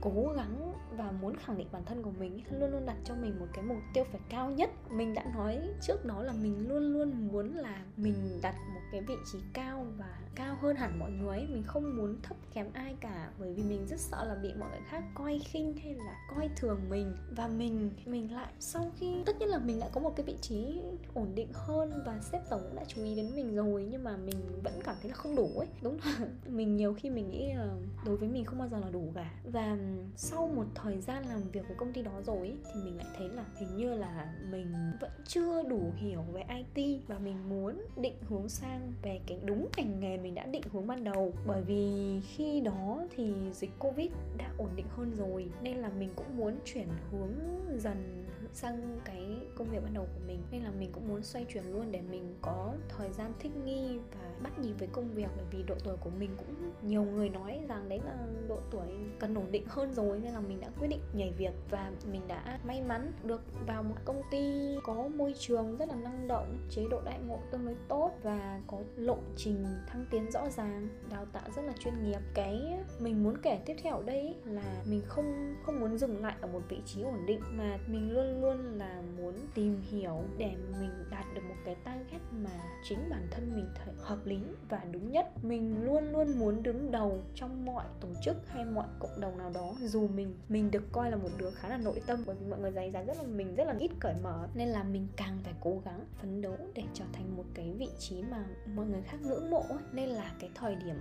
cố 0.00 0.32
gắng 0.36 0.72
và 0.96 1.12
muốn 1.12 1.36
khẳng 1.36 1.58
định 1.58 1.68
bản 1.72 1.84
thân 1.84 2.02
của 2.02 2.10
mình 2.18 2.40
luôn 2.50 2.70
luôn 2.70 2.86
đặt 2.86 2.96
cho 3.04 3.14
mình 3.14 3.38
một 3.40 3.46
cái 3.52 3.64
mục 3.64 3.78
tiêu 3.94 4.04
phải 4.12 4.20
cao 4.28 4.50
nhất. 4.50 4.70
Mình 4.90 5.14
đã 5.14 5.24
nói 5.34 5.58
trước 5.80 6.04
đó 6.04 6.22
là 6.22 6.32
mình 6.32 6.68
luôn 6.68 6.92
luôn 6.92 7.28
muốn 7.28 7.54
là 7.54 7.82
mình 7.96 8.38
đặt 8.42 8.54
một 8.74 8.80
cái 8.92 9.00
vị 9.00 9.14
trí 9.32 9.38
cao 9.52 9.86
và 9.98 10.18
cao 10.34 10.56
hơn 10.60 10.76
hẳn 10.76 10.98
mọi 10.98 11.10
người 11.10 11.38
ấy. 11.38 11.46
Mình 11.46 11.62
không 11.62 11.96
muốn 11.96 12.16
thấp 12.22 12.36
kém 12.54 12.66
ai 12.72 12.96
cả 13.00 13.30
bởi 13.38 13.54
vì 13.54 13.62
mình 13.62 13.86
rất 13.86 14.00
sợ 14.00 14.24
là 14.24 14.34
bị 14.34 14.52
mọi 14.58 14.70
người 14.70 14.80
khác 14.88 15.04
coi 15.14 15.40
khinh 15.44 15.76
hay 15.76 15.94
là 15.94 16.16
coi 16.36 16.50
thường 16.56 16.80
mình. 16.88 17.16
Và 17.30 17.48
mình 17.48 17.90
mình 18.06 18.34
lại 18.34 18.52
sau 18.58 18.90
khi 18.98 19.22
tất 19.26 19.36
nhiên 19.38 19.48
là 19.48 19.58
mình 19.58 19.80
đã 19.80 19.88
có 19.92 20.00
một 20.00 20.16
cái 20.16 20.26
vị 20.26 20.36
trí 20.40 20.80
ổn 21.14 21.34
định 21.34 21.48
hơn 21.52 22.02
và 22.06 22.20
sếp 22.20 22.50
tổng 22.50 22.60
cũng 22.62 22.76
đã 22.76 22.84
chú 22.88 23.04
ý 23.04 23.14
đến 23.14 23.30
mình 23.34 23.54
rồi 23.54 23.88
nhưng 23.90 24.04
mà 24.04 24.16
mình 24.16 24.36
vẫn 24.64 24.72
cảm 24.84 24.96
thấy 25.02 25.10
là 25.10 25.16
không 25.16 25.36
đủ 25.36 25.50
ấy. 25.56 25.68
Đúng 25.82 25.98
là 26.04 26.26
mình 26.46 26.76
nhiều 26.76 26.94
khi 26.94 27.10
mình 27.10 27.30
nghĩ 27.30 27.52
là 27.52 27.68
đối 28.06 28.16
với 28.16 28.28
mình 28.28 28.44
không 28.44 28.58
bao 28.58 28.68
giờ 28.68 28.78
là 28.78 28.90
đủ 28.90 29.12
cả. 29.14 29.30
Và 29.44 29.78
sau 30.16 30.48
một 30.56 30.66
thời 30.74 31.00
gian 31.00 31.28
làm 31.28 31.42
việc 31.52 31.68
với 31.68 31.76
công 31.76 31.92
ty 31.92 32.02
đó 32.02 32.20
rồi 32.26 32.38
ấy, 32.38 32.56
thì 32.64 32.80
mình 32.84 32.96
lại 32.96 33.06
thấy 33.16 33.28
là 33.28 33.44
hình 33.56 33.76
như 33.76 33.94
là 33.94 34.34
mình 34.50 34.92
vẫn 35.00 35.10
chưa 35.26 35.62
đủ 35.62 35.92
hiểu 35.96 36.22
về 36.32 36.44
IT 36.74 37.00
và 37.06 37.18
mình 37.18 37.48
muốn 37.48 37.82
định 37.96 38.16
hướng 38.28 38.48
sang 38.48 38.92
về 39.02 39.20
cái 39.26 39.38
đúng 39.44 39.68
ngành 39.76 40.00
nghề 40.00 40.18
mình 40.18 40.34
đã 40.34 40.46
định 40.46 40.62
hướng 40.72 40.86
ban 40.86 41.04
đầu. 41.04 41.32
Bởi 41.46 41.62
vì 41.62 42.20
khi 42.20 42.60
đó 42.60 43.04
thì 43.16 43.32
dịch 43.52 43.70
covid 43.78 44.10
đã 44.38 44.50
ổn 44.58 44.68
định 44.76 44.86
hơn 44.96 45.12
rồi, 45.16 45.50
nên 45.62 45.76
là 45.76 45.90
mình 45.98 46.10
cũng 46.16 46.36
muốn 46.36 46.56
chuyển 46.64 46.88
hướng 47.10 47.32
dần 47.78 48.24
sang 48.54 49.00
cái 49.04 49.38
công 49.54 49.70
việc 49.70 49.82
ban 49.82 49.94
đầu 49.94 50.04
của 50.14 50.20
mình. 50.26 50.42
Nên 50.50 50.62
là 50.62 50.70
mình 50.70 50.92
cũng 50.92 51.08
muốn 51.08 51.22
xoay 51.22 51.44
chuyển 51.48 51.64
luôn 51.72 51.92
để 51.92 52.00
mình 52.00 52.34
có 52.42 52.74
thời 52.88 53.12
gian 53.12 53.32
thích 53.38 53.52
nghi 53.64 53.98
và 54.12 54.30
bắt 54.42 54.58
nhịp 54.58 54.74
với 54.78 54.88
công 54.92 55.08
việc. 55.08 55.28
Bởi 55.36 55.46
vì 55.50 55.62
độ 55.62 55.74
tuổi 55.84 55.96
của 55.96 56.10
mình 56.10 56.30
cũng 56.38 56.72
nhiều 56.82 57.02
người 57.02 57.28
nói 57.28 57.60
rằng 57.68 57.88
đấy 57.88 58.00
là 58.04 58.16
độ 58.48 58.58
tuổi 58.70 58.86
cần 59.18 59.34
ổn 59.34 59.46
định 59.50 59.64
hơn 59.68 59.94
rồi, 59.94 60.20
nên 60.20 60.32
là 60.32 60.40
mình 60.40 60.60
đã 60.60 60.68
quyết 60.78 60.88
định 60.88 61.00
nhảy 61.12 61.32
việc 61.38 61.52
và 61.70 61.92
mình 62.12 62.28
đã 62.28 62.60
may 62.64 62.82
mắn 62.82 63.12
được 63.24 63.42
vào 63.66 63.82
một 63.82 63.96
công 64.04 64.22
ty 64.30 64.74
có 64.84 65.08
môi 65.08 65.34
trường 65.38 65.76
rất 65.76 65.88
là 65.88 65.94
năng 65.94 66.28
động, 66.28 66.58
chế 66.70 66.86
độ 66.90 67.00
đại 67.04 67.18
ngộ 67.26 67.38
tương 67.50 67.64
đối 67.64 67.76
tốt 67.88 68.10
và 68.22 68.60
có 68.66 68.78
lộ 68.96 69.18
trình 69.36 69.64
thăng 69.86 70.06
tiến 70.10 70.30
rõ 70.30 70.50
ràng, 70.50 70.88
đào 71.10 71.24
tạo 71.32 71.50
rất 71.56 71.62
là 71.62 71.72
chuyên 71.78 72.04
nghiệp. 72.04 72.20
Cái 72.34 72.78
mình 73.00 73.24
muốn 73.24 73.36
kể 73.42 73.60
tiếp 73.66 73.76
theo 73.82 73.96
ở 73.96 74.02
đây 74.02 74.34
là 74.44 74.82
mình 74.90 75.02
không 75.06 75.54
không 75.62 75.80
muốn 75.80 75.98
dừng 75.98 76.22
lại 76.22 76.34
ở 76.40 76.48
một 76.48 76.62
vị 76.68 76.78
trí 76.86 77.02
ổn 77.02 77.26
định 77.26 77.40
mà 77.50 77.78
mình 77.86 78.12
luôn 78.12 78.41
luôn 78.42 78.78
là 78.78 79.02
muốn 79.16 79.34
tìm 79.54 79.80
hiểu 79.90 80.24
để 80.38 80.56
mình 80.80 80.90
đạt 81.10 81.24
được 81.34 81.40
một 81.48 81.54
cái 81.64 81.74
target 81.74 82.20
mà 82.32 82.50
chính 82.84 82.98
bản 83.10 83.28
thân 83.30 83.56
mình 83.56 83.66
thấy 83.74 83.94
hợp 83.98 84.18
lý 84.24 84.40
và 84.68 84.84
đúng 84.92 85.12
nhất. 85.12 85.32
Mình 85.42 85.84
luôn 85.84 86.12
luôn 86.12 86.38
muốn 86.38 86.62
đứng 86.62 86.90
đầu 86.90 87.20
trong 87.34 87.64
mọi 87.64 87.84
tổ 88.00 88.08
chức 88.24 88.36
hay 88.48 88.64
mọi 88.64 88.86
cộng 88.98 89.20
đồng 89.20 89.38
nào 89.38 89.50
đó, 89.54 89.74
dù 89.80 90.08
mình 90.08 90.34
mình 90.48 90.70
được 90.70 90.92
coi 90.92 91.10
là 91.10 91.16
một 91.16 91.28
đứa 91.38 91.50
khá 91.50 91.68
là 91.68 91.76
nội 91.76 92.02
tâm, 92.06 92.22
bởi 92.26 92.36
vì 92.36 92.46
mọi 92.46 92.60
người 92.60 92.70
đánh 92.70 92.92
giá 92.92 93.02
rất 93.02 93.16
là 93.16 93.22
mình, 93.22 93.54
rất 93.54 93.64
là 93.64 93.74
ít 93.78 93.90
cởi 94.00 94.14
mở. 94.22 94.48
Nên 94.54 94.68
là 94.68 94.82
mình 94.82 95.08
càng 95.16 95.38
phải 95.44 95.54
cố 95.60 95.82
gắng 95.84 96.00
phấn 96.20 96.42
đấu 96.42 96.56
để 96.74 96.82
trở 96.94 97.04
thành 97.12 97.36
một 97.36 97.44
cái 97.54 97.74
vị 97.78 97.88
trí 97.98 98.22
mà 98.22 98.44
mọi 98.74 98.86
người 98.86 99.02
khác 99.02 99.18
ngưỡng 99.22 99.50
mộ 99.50 99.64
ấy. 99.68 99.78
nên 99.92 100.08
là 100.08 100.34
cái 100.40 100.50
thời 100.54 100.74
điểm 100.74 100.96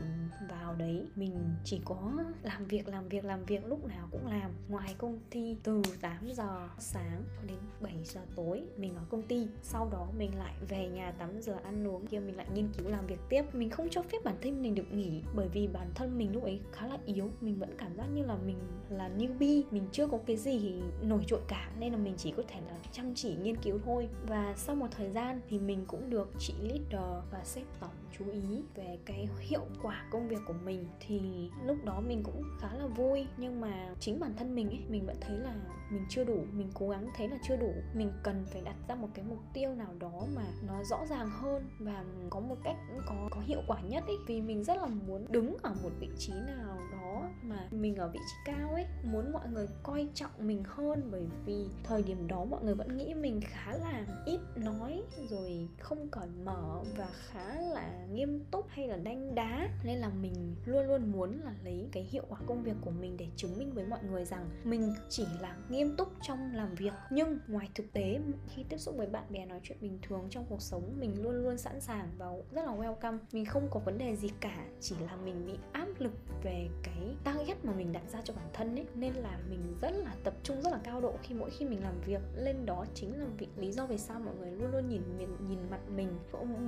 vào 0.50 0.76
đấy, 0.76 1.08
mình 1.16 1.56
chỉ 1.64 1.82
có 1.86 2.14
làm 2.44 2.66
việc 2.66 2.88
làm 2.88 3.10
việc 3.10 3.26
làm 3.26 3.46
việc 3.46 3.66
lúc 3.66 3.86
nào 3.86 4.08
cũng 4.12 4.28
làm. 4.28 4.52
Ngoài 4.68 4.96
công 4.98 5.20
ty, 5.30 5.58
từ 5.64 5.82
8 6.02 6.34
giờ 6.34 6.70
sáng 6.80 7.24
cho 7.36 7.48
đến 7.48 7.58
7 7.82 7.94
giờ 8.04 8.22
tối, 8.36 8.64
mình 8.78 8.96
ở 8.96 9.02
công 9.10 9.24
ty. 9.24 9.48
Sau 9.62 9.90
đó 9.92 10.08
mình 10.18 10.38
lại 10.38 10.54
về 10.70 10.88
nhà 10.88 11.12
tắm 11.12 11.42
giờ 11.42 11.58
ăn 11.64 11.88
uống, 11.88 12.08
kia 12.08 12.20
mình 12.20 12.38
lại 12.38 12.48
nghiên 12.54 12.70
cứu 12.78 12.90
làm 12.90 13.08
việc 13.08 13.20
tiếp. 13.30 13.44
Mình 13.54 13.70
không 13.70 13.88
cho 13.92 14.02
phép 14.02 14.18
bản 14.24 14.36
thân 14.42 14.62
mình 14.62 14.76
được 14.76 14.92
nghỉ 14.92 15.22
bởi 15.36 15.48
vì 15.48 15.68
bản 15.68 15.92
thân 15.96 16.18
mình 16.18 16.34
lúc 16.34 16.44
ấy 16.44 16.60
khá 16.72 16.88
là 16.88 16.98
yếu. 17.06 17.30
Mình 17.42 17.60
vẫn 17.60 17.70
cảm 17.78 17.96
giác 17.96 18.06
như 18.14 18.24
là 18.24 18.38
mình 18.46 18.58
là 18.90 19.10
newbie, 19.18 19.64
mình 19.72 19.84
chưa 19.92 20.08
có 20.08 20.20
cái 20.26 20.38
gì 20.38 20.82
nổi 21.02 21.24
trội 21.28 21.42
cả, 21.48 21.72
nên 21.80 21.92
là 21.92 21.98
mình 21.98 22.14
chỉ 22.18 22.34
có 22.38 22.44
thể 22.48 22.62
là 22.62 22.78
chăm 22.92 23.16
chỉ 23.16 23.36
nghiên 23.36 23.58
cứu 23.58 23.80
thôi. 23.86 24.10
Và 24.28 24.54
sau 24.58 24.76
một 24.76 24.88
thời 24.92 25.10
gian 25.10 25.42
thì 25.50 25.60
mình 25.60 25.86
cũng 25.88 26.10
được 26.10 26.32
chị 26.40 26.54
leader 26.62 27.24
và 27.32 27.44
sếp 27.44 27.66
tổng 27.80 27.90
chú 28.18 28.26
ý 28.32 28.62
về 28.76 28.98
cái 29.06 29.28
hiệu 29.40 29.66
quả 29.84 30.06
công 30.12 30.28
việc 30.28 30.40
của 30.48 30.56
mình. 30.66 30.86
Thì 31.00 31.50
lúc 31.66 31.78
đó 31.86 32.02
mình 32.08 32.24
cũng 32.24 32.44
khá 32.60 32.74
là 32.74 32.88
vui, 32.88 33.26
nhưng 33.38 33.62
mà 33.62 33.96
chính 34.00 34.20
bản 34.20 34.34
thân 34.38 34.56
mình 34.56 34.70
ấy, 34.70 34.80
mình 34.90 35.06
vẫn 35.06 35.16
thấy 35.22 35.38
là 35.38 35.56
mình 35.92 36.06
chưa 36.10 36.24
đủ. 36.24 36.46
Mình 36.54 36.70
cố 36.74 36.90
gắng 36.90 37.08
thấy 37.22 37.30
là 37.30 37.38
chưa 37.48 37.56
đủ. 37.56 37.74
Mình 37.94 38.12
cần 38.24 38.46
phải 38.52 38.62
đặt 38.62 38.76
ra 38.88 38.96
một 38.96 39.08
cái 39.14 39.26
mục 39.30 39.40
tiêu 39.54 39.76
nào 39.76 39.94
đó 40.00 40.26
mà 40.36 40.44
nó 40.68 40.84
rõ 40.84 41.06
ràng 41.10 41.30
hơn 41.30 41.70
và 41.80 42.04
có 42.30 42.40
một 42.40 42.56
cách 42.64 42.76
có 43.06 43.28
có 43.32 43.42
hiệu 43.42 43.62
quả 43.68 43.82
nhất 43.82 44.04
ấy 44.08 44.16
vì 44.28 44.42
mình 44.42 44.64
rất 44.64 44.78
là 44.78 44.86
muốn 44.86 45.26
đứng 45.30 45.58
ở 45.62 45.74
một 45.84 45.90
vị 46.00 46.10
trí 46.18 46.34
nào 46.34 46.78
đó 46.92 47.30
mà 47.42 47.68
mình 47.72 47.96
ở 47.96 48.10
vị 48.10 48.20
trí 48.20 48.52
cao 48.52 48.70
ấy 48.74 48.86
muốn 49.04 49.32
mọi 49.32 49.48
người 49.50 49.68
coi 49.84 50.08
trọng 50.14 50.32
mình 50.38 50.64
hơn. 50.68 51.10
Bởi 51.12 51.28
vì 51.46 51.66
thời 51.84 52.04
điểm 52.04 52.28
đó 52.28 52.46
mọi 52.46 52.64
người 52.64 52.76
vẫn 52.76 52.98
nghĩ 52.98 53.14
mình 53.14 53.42
khá 53.44 53.74
là 53.74 54.06
ít 54.26 54.40
nói, 54.56 55.04
rồi 55.30 55.70
không 55.80 56.08
cởi 56.12 56.28
mở 56.44 56.84
và 56.98 57.10
khá 57.14 57.62
là 57.62 58.06
nghiêm 58.12 58.46
túc 58.52 58.66
hay 58.70 58.88
là 58.88 58.98
đanh 58.98 59.36
đá. 59.36 59.70
Nên 59.84 59.98
là 59.98 60.10
mình 60.10 60.56
luôn 60.66 60.88
luôn 60.88 61.12
muốn 61.12 61.42
là 61.44 61.54
lấy 61.64 61.90
cái 61.92 62.04
hiệu 62.04 62.24
quả 62.30 62.40
công 62.48 62.64
việc 62.64 62.76
của 62.82 62.92
mình 62.92 63.18
để 63.18 63.28
chứng 63.36 63.58
minh 63.58 63.72
với 63.74 63.86
mọi 63.86 64.00
người 64.04 64.26
rằng 64.26 64.50
mình 64.64 64.94
chỉ 65.10 65.26
là 65.42 65.56
nghiêm 65.70 65.96
túc 65.98 66.08
trong 66.22 66.52
làm 66.54 66.76
việc 66.76 66.94
nhưng 67.14 67.40
ngoài 67.48 67.70
thực 67.76 67.94
tế 67.94 68.20
khi 68.48 68.64
tiếp 68.70 68.78
xúc 68.78 68.96
với 68.98 69.08
bạn 69.08 69.24
bè 69.30 69.46
nói 69.46 69.60
chuyện 69.64 69.78
bình 69.82 70.00
thường 70.02 70.28
trong 70.30 70.46
cuộc 70.50 70.62
sống 70.62 70.96
mình 71.00 71.24
luôn 71.24 71.36
luôn 71.36 71.58
sẵn 71.58 71.82
sàng 71.82 72.10
và 72.18 72.28
rất 72.52 72.66
là 72.66 72.76
welcome. 72.76 73.18
Mình 73.32 73.46
không 73.46 73.68
có 73.72 73.80
vấn 73.80 73.98
đề 73.98 74.16
gì 74.16 74.30
cả 74.40 74.66
chỉ 74.80 74.96
là 75.06 75.16
mình 75.16 75.46
bị 75.46 75.54
áp 75.72 75.88
lực 76.00 76.12
về 76.44 76.70
cái 76.84 77.16
target 77.24 77.66
mà 77.66 77.74
mình 77.74 77.94
đặt 77.94 78.04
ra 78.12 78.22
cho 78.24 78.34
bản 78.34 78.50
thân 78.54 78.76
ấy. 78.76 78.86
Nên 78.96 79.14
là 79.14 79.40
mình 79.50 79.76
rất 79.82 79.92
là 79.92 80.16
tập 80.24 80.34
trung 80.44 80.62
rất 80.62 80.70
là 80.72 80.80
cao 80.84 81.02
độ 81.02 81.14
khi 81.24 81.36
mỗi 81.36 81.50
khi 81.50 81.66
mình 81.66 81.84
làm 81.84 82.02
việc. 82.06 82.22
Lên 82.36 82.66
đó 82.66 82.86
chính 82.94 83.20
là 83.20 83.26
vì 83.38 83.48
lý 83.58 83.72
do 83.72 83.86
vì 83.86 83.98
sao 83.98 84.20
mọi 84.20 84.36
người 84.36 84.52
luôn 84.52 84.72
luôn 84.72 84.90
nhìn 84.90 85.02
nhìn, 85.18 85.30
nhìn 85.50 85.60
mặt 85.72 85.82
mình. 85.96 86.10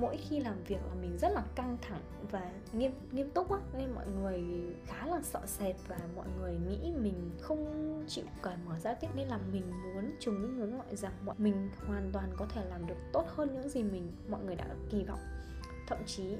Mỗi 0.00 0.16
khi 0.16 0.40
làm 0.40 0.64
việc 0.64 0.78
là 0.88 0.94
mình 0.94 1.18
rất 1.18 1.32
là 1.32 1.44
căng 1.54 1.78
thẳng 1.82 2.02
và 2.30 2.52
nghiêm 2.72 2.92
nghiêm 3.12 3.30
túc 3.30 3.50
á. 3.50 3.58
Nên 3.78 3.90
mọi 3.90 4.06
người 4.06 4.42
khá 4.86 5.06
là 5.06 5.20
sợ 5.22 5.40
sệt 5.46 5.76
và 5.88 5.98
mọi 6.16 6.26
người 6.38 6.54
nghĩ 6.68 6.92
mình 6.92 7.30
không 7.40 8.04
chịu 8.08 8.24
cởi 8.42 8.54
mở 8.66 8.78
giao 8.78 8.94
tiếp. 9.00 9.08
Nên 9.14 9.28
là 9.28 9.38
mình 9.52 9.70
muốn 9.70 10.10
chứng 10.34 10.42
minh 10.42 10.58
với 10.58 10.78
mọi 10.78 10.96
rằng 10.96 11.12
bọn 11.24 11.36
mình 11.38 11.70
hoàn 11.86 12.10
toàn 12.12 12.30
có 12.36 12.46
thể 12.46 12.64
làm 12.64 12.86
được 12.86 12.94
tốt 13.12 13.24
hơn 13.28 13.54
những 13.54 13.68
gì 13.68 13.82
mình, 13.82 14.12
mọi 14.28 14.44
người 14.44 14.56
đã 14.56 14.66
kỳ 14.90 15.04
vọng. 15.04 15.20
Thậm 15.86 15.98
chí 16.06 16.36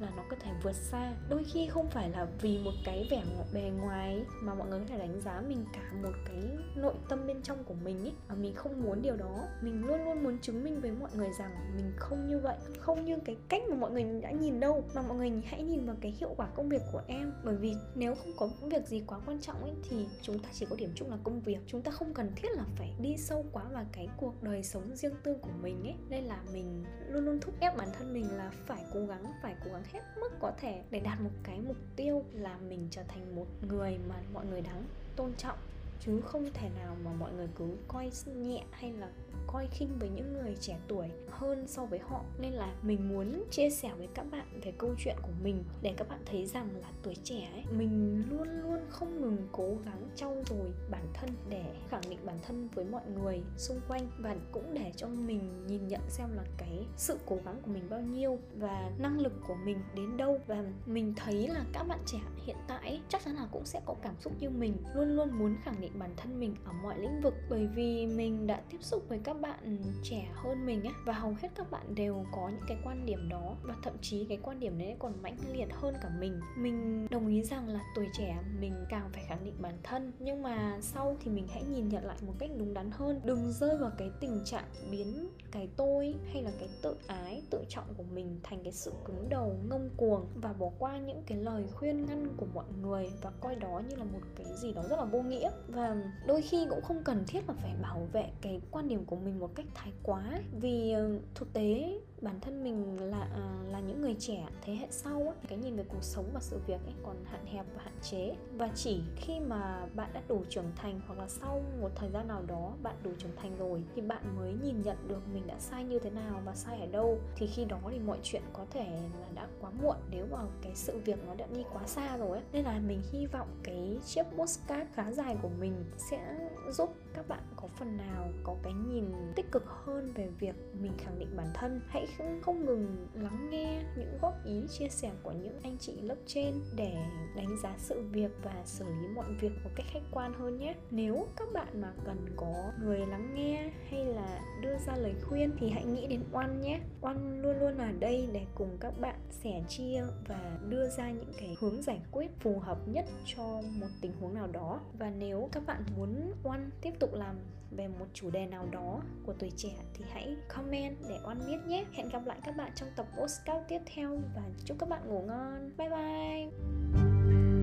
là 0.00 0.10
nó 0.16 0.22
có 0.30 0.36
thể 0.40 0.50
vượt 0.62 0.72
xa. 0.72 1.12
Đôi 1.28 1.44
khi 1.44 1.68
không 1.68 1.90
phải 1.90 2.10
là 2.10 2.26
vì 2.40 2.58
một 2.58 2.72
cái 2.84 3.08
vẻ 3.10 3.22
bề 3.54 3.70
ngoài 3.80 4.24
mà 4.42 4.54
mọi 4.54 4.68
người 4.68 4.80
có 4.80 4.86
thể 4.88 4.98
đánh 4.98 5.20
giá 5.20 5.42
mình 5.48 5.64
cả 5.72 5.92
một 6.02 6.12
cái 6.28 6.42
nội 6.76 6.94
tâm 7.08 7.26
bên 7.26 7.42
trong 7.42 7.64
của 7.64 7.74
mình 7.74 8.00
ấy. 8.00 8.12
Và 8.28 8.34
mình 8.34 8.54
không 8.54 8.82
muốn 8.82 9.02
điều 9.02 9.16
đó. 9.16 9.48
Mình 9.62 9.86
luôn 9.86 10.04
luôn 10.04 10.24
muốn 10.24 10.38
chứng 10.38 10.64
minh 10.64 10.80
với 10.80 10.90
mọi 10.90 11.10
người 11.14 11.28
rằng 11.38 11.50
mình 11.76 11.92
không 11.96 12.28
như 12.28 12.38
vậy. 12.38 12.56
Không 12.78 13.04
như 13.04 13.16
cái 13.24 13.36
cách 13.48 13.62
mà 13.70 13.76
mọi 13.76 13.90
người 13.90 14.20
đã 14.22 14.30
nhìn 14.30 14.60
đâu. 14.60 14.84
Mà 14.94 15.02
mọi 15.02 15.16
người 15.16 15.32
hãy 15.46 15.62
nhìn 15.62 15.86
vào 15.86 15.96
cái 16.00 16.14
hiệu 16.20 16.34
quả 16.36 16.46
công 16.54 16.68
việc 16.68 16.82
của 16.92 17.02
em. 17.06 17.32
Bởi 17.44 17.56
vì 17.56 17.74
nếu 17.94 18.14
không 18.14 18.32
có 18.36 18.48
việc 18.62 18.86
gì 18.88 19.02
quá 19.06 19.20
quan 19.26 19.40
trọng 19.40 19.62
ấy, 19.62 19.74
thì 19.90 20.06
chúng 20.22 20.38
ta 20.38 20.48
chỉ 20.52 20.66
có 20.70 20.76
điểm 20.76 20.90
chung 20.94 21.10
là 21.10 21.16
công 21.24 21.40
việc. 21.40 21.58
Chúng 21.66 21.82
ta 21.82 21.90
không 21.90 22.14
cần 22.14 22.32
thiết 22.36 22.48
là 22.52 22.64
phải 22.76 22.94
đi 23.00 23.16
sâu 23.16 23.44
quá 23.52 23.64
vào 23.72 23.84
cái 23.92 24.08
cuộc 24.16 24.42
đời 24.42 24.62
sống 24.62 24.96
riêng 24.96 25.14
tư 25.22 25.36
của 25.42 25.50
mình 25.62 25.82
ấy. 25.82 25.94
Nên 26.08 26.24
là 26.24 26.40
mình 26.52 26.84
luôn 27.08 27.24
luôn 27.24 27.40
thúc 27.40 27.54
ép 27.60 27.76
bản 27.76 27.88
thân 27.98 28.12
mình 28.12 28.36
là 28.36 28.50
phải 28.66 28.84
cố 28.94 29.06
gắng, 29.06 29.24
phải 29.42 29.54
cố 29.64 29.70
gắng 29.72 29.82
hết 29.92 30.00
mức 30.20 30.30
có 30.40 30.52
thể 30.60 30.82
để 30.90 31.00
đạt 31.00 31.20
một 31.20 31.30
cái 31.42 31.60
mục 31.60 31.76
tiêu 31.96 32.24
là 32.32 32.58
mình 32.68 32.88
trở 32.90 33.02
thành 33.08 33.36
một 33.36 33.46
người 33.62 33.98
mà 34.08 34.14
mọi 34.32 34.46
người 34.46 34.60
đáng 34.60 34.84
tôn 35.16 35.34
trọng 35.34 35.58
chứ 36.00 36.20
không 36.20 36.48
thể 36.54 36.68
nào 36.76 36.96
mà 37.04 37.12
mọi 37.12 37.32
người 37.32 37.48
cứ 37.54 37.64
coi 37.88 38.10
nhẹ 38.36 38.64
hay 38.70 38.92
là 38.92 39.08
coi 39.46 39.66
khinh 39.66 39.98
với 39.98 40.08
những 40.08 40.32
người 40.32 40.56
trẻ 40.60 40.78
tuổi 40.88 41.08
hơn 41.30 41.66
so 41.66 41.84
với 41.84 41.98
họ. 41.98 42.24
Nên 42.40 42.52
là 42.52 42.74
mình 42.82 43.08
muốn 43.08 43.44
chia 43.50 43.70
sẻ 43.70 43.90
với 43.98 44.08
các 44.14 44.26
bạn 44.30 44.60
về 44.64 44.72
câu 44.78 44.94
chuyện 44.98 45.16
của 45.22 45.32
mình 45.42 45.64
để 45.82 45.94
các 45.96 46.08
bạn 46.08 46.20
thấy 46.26 46.46
rằng 46.46 46.68
là 46.80 46.88
tuổi 47.02 47.14
trẻ 47.24 47.48
ấy, 47.52 47.64
mình 47.70 48.22
luôn 48.30 48.48
luôn 48.62 48.80
không 48.88 49.20
ngừng 49.20 49.48
cố 49.52 49.76
gắng 49.84 50.08
trau 50.14 50.36
dồi 50.46 50.72
bản 50.90 51.06
thân 51.14 51.30
để 51.48 51.64
khẳng 51.88 52.00
định 52.10 52.18
bản 52.24 52.38
thân 52.42 52.68
với 52.74 52.84
mọi 52.84 53.02
người 53.06 53.42
xung 53.56 53.80
quanh. 53.88 54.08
Và 54.18 54.36
cũng 54.52 54.74
để 54.74 54.92
cho 54.96 55.06
mình 55.08 55.66
nhìn 55.66 55.88
nhận 55.88 56.00
xem 56.08 56.28
là 56.36 56.44
cái 56.58 56.86
sự 56.96 57.18
cố 57.26 57.38
gắng 57.44 57.60
của 57.62 57.70
mình 57.70 57.86
bao 57.90 58.00
nhiêu 58.00 58.38
và 58.56 58.90
năng 58.98 59.20
lực 59.20 59.32
của 59.48 59.56
mình 59.64 59.78
đến 59.94 60.16
đâu. 60.16 60.38
Và 60.46 60.64
mình 60.86 61.14
thấy 61.16 61.48
là 61.48 61.64
các 61.72 61.82
bạn 61.82 62.00
trẻ 62.06 62.18
hiện 62.44 62.56
tại 62.68 63.00
chắc 63.08 63.24
chắn 63.24 63.34
là 63.34 63.48
cũng 63.52 63.64
sẽ 63.64 63.80
có 63.84 63.94
cảm 64.02 64.14
xúc 64.20 64.32
như 64.40 64.50
mình, 64.50 64.76
luôn 64.94 65.16
luôn 65.16 65.38
muốn 65.38 65.56
khẳng 65.64 65.80
định 65.80 65.85
bản 65.94 66.10
thân 66.16 66.40
mình 66.40 66.54
ở 66.64 66.72
mọi 66.82 66.98
lĩnh 66.98 67.20
vực 67.20 67.34
bởi 67.50 67.66
vì 67.66 68.06
mình 68.06 68.46
đã 68.46 68.62
tiếp 68.70 68.78
xúc 68.80 69.04
với 69.08 69.18
các 69.24 69.40
bạn 69.40 69.78
trẻ 70.02 70.28
hơn 70.34 70.66
mình 70.66 70.84
á, 70.84 70.92
và 71.04 71.12
hầu 71.12 71.36
hết 71.42 71.48
các 71.54 71.70
bạn 71.70 71.94
đều 71.94 72.26
có 72.32 72.48
những 72.48 72.64
cái 72.68 72.78
quan 72.84 73.06
điểm 73.06 73.28
đó, 73.28 73.56
và 73.62 73.74
thậm 73.82 73.94
chí 74.00 74.26
cái 74.28 74.38
quan 74.42 74.60
điểm 74.60 74.78
đấy 74.78 74.96
còn 74.98 75.22
mãnh 75.22 75.36
liệt 75.52 75.68
hơn 75.72 75.94
cả 76.02 76.08
mình. 76.20 76.40
Mình 76.56 77.06
đồng 77.10 77.28
ý 77.28 77.42
rằng 77.42 77.68
là 77.68 77.80
tuổi 77.94 78.08
trẻ 78.18 78.38
mình 78.60 78.84
càng 78.88 79.10
phải 79.12 79.24
khẳng 79.28 79.44
định 79.44 79.54
bản 79.60 79.78
thân, 79.82 80.12
nhưng 80.18 80.42
mà 80.42 80.78
sau 80.80 81.16
thì 81.20 81.30
mình 81.30 81.46
hãy 81.48 81.62
nhìn 81.62 81.88
nhận 81.88 82.04
lại 82.04 82.16
một 82.26 82.32
cách 82.38 82.50
đúng 82.58 82.74
đắn 82.74 82.90
hơn. 82.90 83.20
Đừng 83.24 83.52
rơi 83.52 83.78
vào 83.78 83.90
cái 83.98 84.10
tình 84.20 84.40
trạng 84.44 84.64
biến 84.90 85.28
cái 85.50 85.68
tôi 85.76 86.14
hay 86.32 86.42
là 86.42 86.50
cái 86.58 86.68
tự 86.82 86.96
ái, 87.06 87.42
tự 87.50 87.64
trọng 87.68 87.94
của 87.96 88.04
mình 88.14 88.40
thành 88.42 88.62
cái 88.62 88.72
sự 88.72 88.92
cứng 89.04 89.28
đầu, 89.28 89.56
ngông 89.68 89.90
cuồng 89.96 90.26
và 90.34 90.52
bỏ 90.52 90.70
qua 90.78 90.98
những 90.98 91.22
cái 91.26 91.38
lời 91.38 91.64
khuyên 91.74 92.06
ngăn 92.06 92.28
của 92.36 92.46
mọi 92.54 92.64
người 92.82 93.10
và 93.22 93.30
coi 93.40 93.56
đó 93.56 93.82
như 93.88 93.96
là 93.96 94.04
một 94.04 94.20
cái 94.36 94.46
gì 94.62 94.72
đó 94.72 94.82
rất 94.90 94.96
là 94.96 95.04
vô 95.04 95.22
nghĩa 95.22 95.50
và 95.76 95.96
đôi 96.26 96.42
khi 96.42 96.66
cũng 96.70 96.82
không 96.82 97.02
cần 97.04 97.24
thiết 97.26 97.40
là 97.48 97.54
phải 97.54 97.74
bảo 97.82 98.08
vệ 98.12 98.24
cái 98.40 98.60
quan 98.70 98.88
điểm 98.88 99.04
của 99.04 99.16
mình 99.16 99.38
một 99.38 99.54
cách 99.54 99.66
thái 99.74 99.92
quá. 100.02 100.22
Vì 100.60 100.92
ờ, 100.92 101.18
thực 101.34 101.52
tế 101.52 101.98
bản 102.22 102.40
thân 102.40 102.64
mình 102.64 103.10
là 103.10 103.28
ờ, 103.34 103.42
là 103.70 103.80
những 103.80 104.00
người 104.00 104.16
trẻ 104.18 104.46
thế 104.62 104.74
hệ 104.74 104.86
sau 104.90 105.22
ấy, 105.22 105.34
cái 105.48 105.58
nhìn 105.58 105.76
về 105.76 105.84
cuộc 105.88 106.02
sống 106.02 106.24
và 106.34 106.40
sự 106.40 106.60
việc 106.66 106.80
ấy 106.86 106.94
còn 107.02 107.16
hạn 107.24 107.46
hẹp 107.46 107.66
và 107.74 107.82
hạn 107.84 107.94
chế. 108.02 108.34
Và 108.56 108.68
chỉ 108.74 109.00
khi 109.16 109.40
mà 109.40 109.86
bạn 109.94 110.10
đã 110.14 110.22
đủ 110.28 110.42
trưởng 110.50 110.72
thành 110.76 111.00
hoặc 111.06 111.18
là 111.18 111.28
sau 111.28 111.62
một 111.80 111.90
thời 111.94 112.10
gian 112.10 112.28
nào 112.28 112.42
đó 112.46 112.72
bạn 112.82 112.94
đủ 113.02 113.10
trưởng 113.18 113.36
thành 113.36 113.56
rồi 113.58 113.82
thì 113.94 114.02
bạn 114.02 114.36
mới 114.36 114.54
nhìn 114.62 114.82
nhận 114.82 115.08
được 115.08 115.22
mình 115.34 115.46
đã 115.46 115.54
sai 115.58 115.84
như 115.84 115.98
thế 115.98 116.10
nào 116.10 116.42
và 116.44 116.54
sai 116.54 116.80
ở 116.80 116.86
đâu 116.86 117.18
thì 117.36 117.46
khi 117.46 117.64
đó 117.64 117.78
thì 117.90 117.98
mọi 117.98 118.18
chuyện 118.22 118.42
có 118.52 118.66
thể 118.70 118.86
là 119.20 119.28
đã 119.34 119.46
quá 119.60 119.70
muộn 119.82 119.96
nếu 120.10 120.26
mà 120.30 120.38
cái 120.62 120.72
sự 120.74 120.98
việc 121.04 121.26
nó 121.26 121.34
đã 121.34 121.46
đi 121.54 121.64
quá 121.72 121.82
xa 121.86 122.16
rồi 122.16 122.30
ấy 122.30 122.42
nên 122.52 122.64
là 122.64 122.78
mình 122.86 123.02
hy 123.12 123.26
vọng 123.26 123.48
cái 123.62 123.98
chiếc 124.06 124.22
postcard 124.38 124.90
khá 124.94 125.12
dài 125.12 125.36
của 125.42 125.50
mình 125.60 125.65
sẽ 126.10 126.36
giúp 126.70 126.94
các 127.16 127.28
bạn 127.28 127.42
có 127.56 127.68
phần 127.78 127.96
nào 127.96 128.28
có 128.44 128.56
cái 128.62 128.72
nhìn 128.72 129.04
tích 129.36 129.52
cực 129.52 129.64
hơn 129.66 130.12
về 130.14 130.28
việc 130.38 130.54
mình 130.80 130.92
khẳng 130.98 131.18
định 131.18 131.36
bản 131.36 131.46
thân? 131.54 131.80
Hãy 131.88 132.06
không 132.42 132.66
ngừng 132.66 133.08
lắng 133.14 133.48
nghe 133.50 133.82
những 133.96 134.18
góp 134.22 134.34
ý, 134.44 134.62
chia 134.78 134.88
sẻ 134.88 135.10
của 135.22 135.32
những 135.32 135.60
anh 135.62 135.78
chị 135.78 136.00
lớp 136.00 136.16
trên 136.26 136.54
để 136.76 136.94
đánh 137.36 137.56
giá 137.62 137.74
sự 137.78 138.02
việc 138.12 138.30
và 138.42 138.62
xử 138.64 138.84
lý 138.84 139.08
mọi 139.14 139.32
việc 139.40 139.52
một 139.64 139.70
cách 139.76 139.86
khách 139.92 140.04
quan 140.10 140.32
hơn 140.32 140.58
nhé. 140.58 140.74
Nếu 140.90 141.26
các 141.36 141.48
bạn 141.52 141.80
mà 141.80 141.92
cần 142.04 142.26
có 142.36 142.72
người 142.84 142.98
lắng 142.98 143.34
nghe 143.34 143.70
hay 143.90 144.04
là 144.04 144.40
đưa 144.62 144.78
ra 144.86 144.96
lời 144.96 145.14
khuyên 145.28 145.50
thì 145.58 145.70
hãy 145.70 145.84
nghĩ 145.84 146.06
đến 146.06 146.22
oan 146.32 146.60
nhé. 146.60 146.80
Oan 147.00 147.42
luôn 147.42 147.58
luôn 147.60 147.78
ở 147.78 147.92
đây 147.98 148.28
để 148.32 148.46
cùng 148.54 148.76
các 148.80 149.00
bạn 149.00 149.20
sẻ 149.30 149.62
chia 149.68 150.04
và 150.28 150.58
đưa 150.68 150.88
ra 150.88 151.10
những 151.10 151.32
cái 151.38 151.56
hướng 151.60 151.82
giải 151.82 152.00
quyết 152.10 152.30
phù 152.40 152.58
hợp 152.58 152.78
nhất 152.88 153.04
cho 153.24 153.62
một 153.80 153.88
tình 154.00 154.12
huống 154.20 154.34
nào 154.34 154.46
đó. 154.46 154.80
Và 154.98 155.10
nếu 155.10 155.48
các 155.52 155.66
bạn 155.66 155.82
muốn 155.96 156.32
oan 156.42 156.70
tiếp 156.80 156.92
tục 156.98 157.05
làm 157.12 157.36
về 157.70 157.88
một 157.88 158.06
chủ 158.14 158.30
đề 158.30 158.46
nào 158.46 158.68
đó 158.72 159.00
của 159.26 159.32
tuổi 159.38 159.52
trẻ 159.56 159.74
thì 159.94 160.04
hãy 160.12 160.36
comment 160.48 160.96
để 161.08 161.18
oan 161.26 161.38
biết 161.46 161.58
nhé. 161.66 161.84
Hẹn 161.92 162.08
gặp 162.08 162.26
lại 162.26 162.38
các 162.44 162.56
bạn 162.56 162.72
trong 162.74 162.88
tập 162.96 163.06
Oscar 163.22 163.56
tiếp 163.68 163.80
theo 163.94 164.20
và 164.34 164.42
chúc 164.64 164.76
các 164.80 164.88
bạn 164.88 165.08
ngủ 165.08 165.22
ngon. 165.26 165.70
Bye 165.78 165.88
bye! 165.88 167.55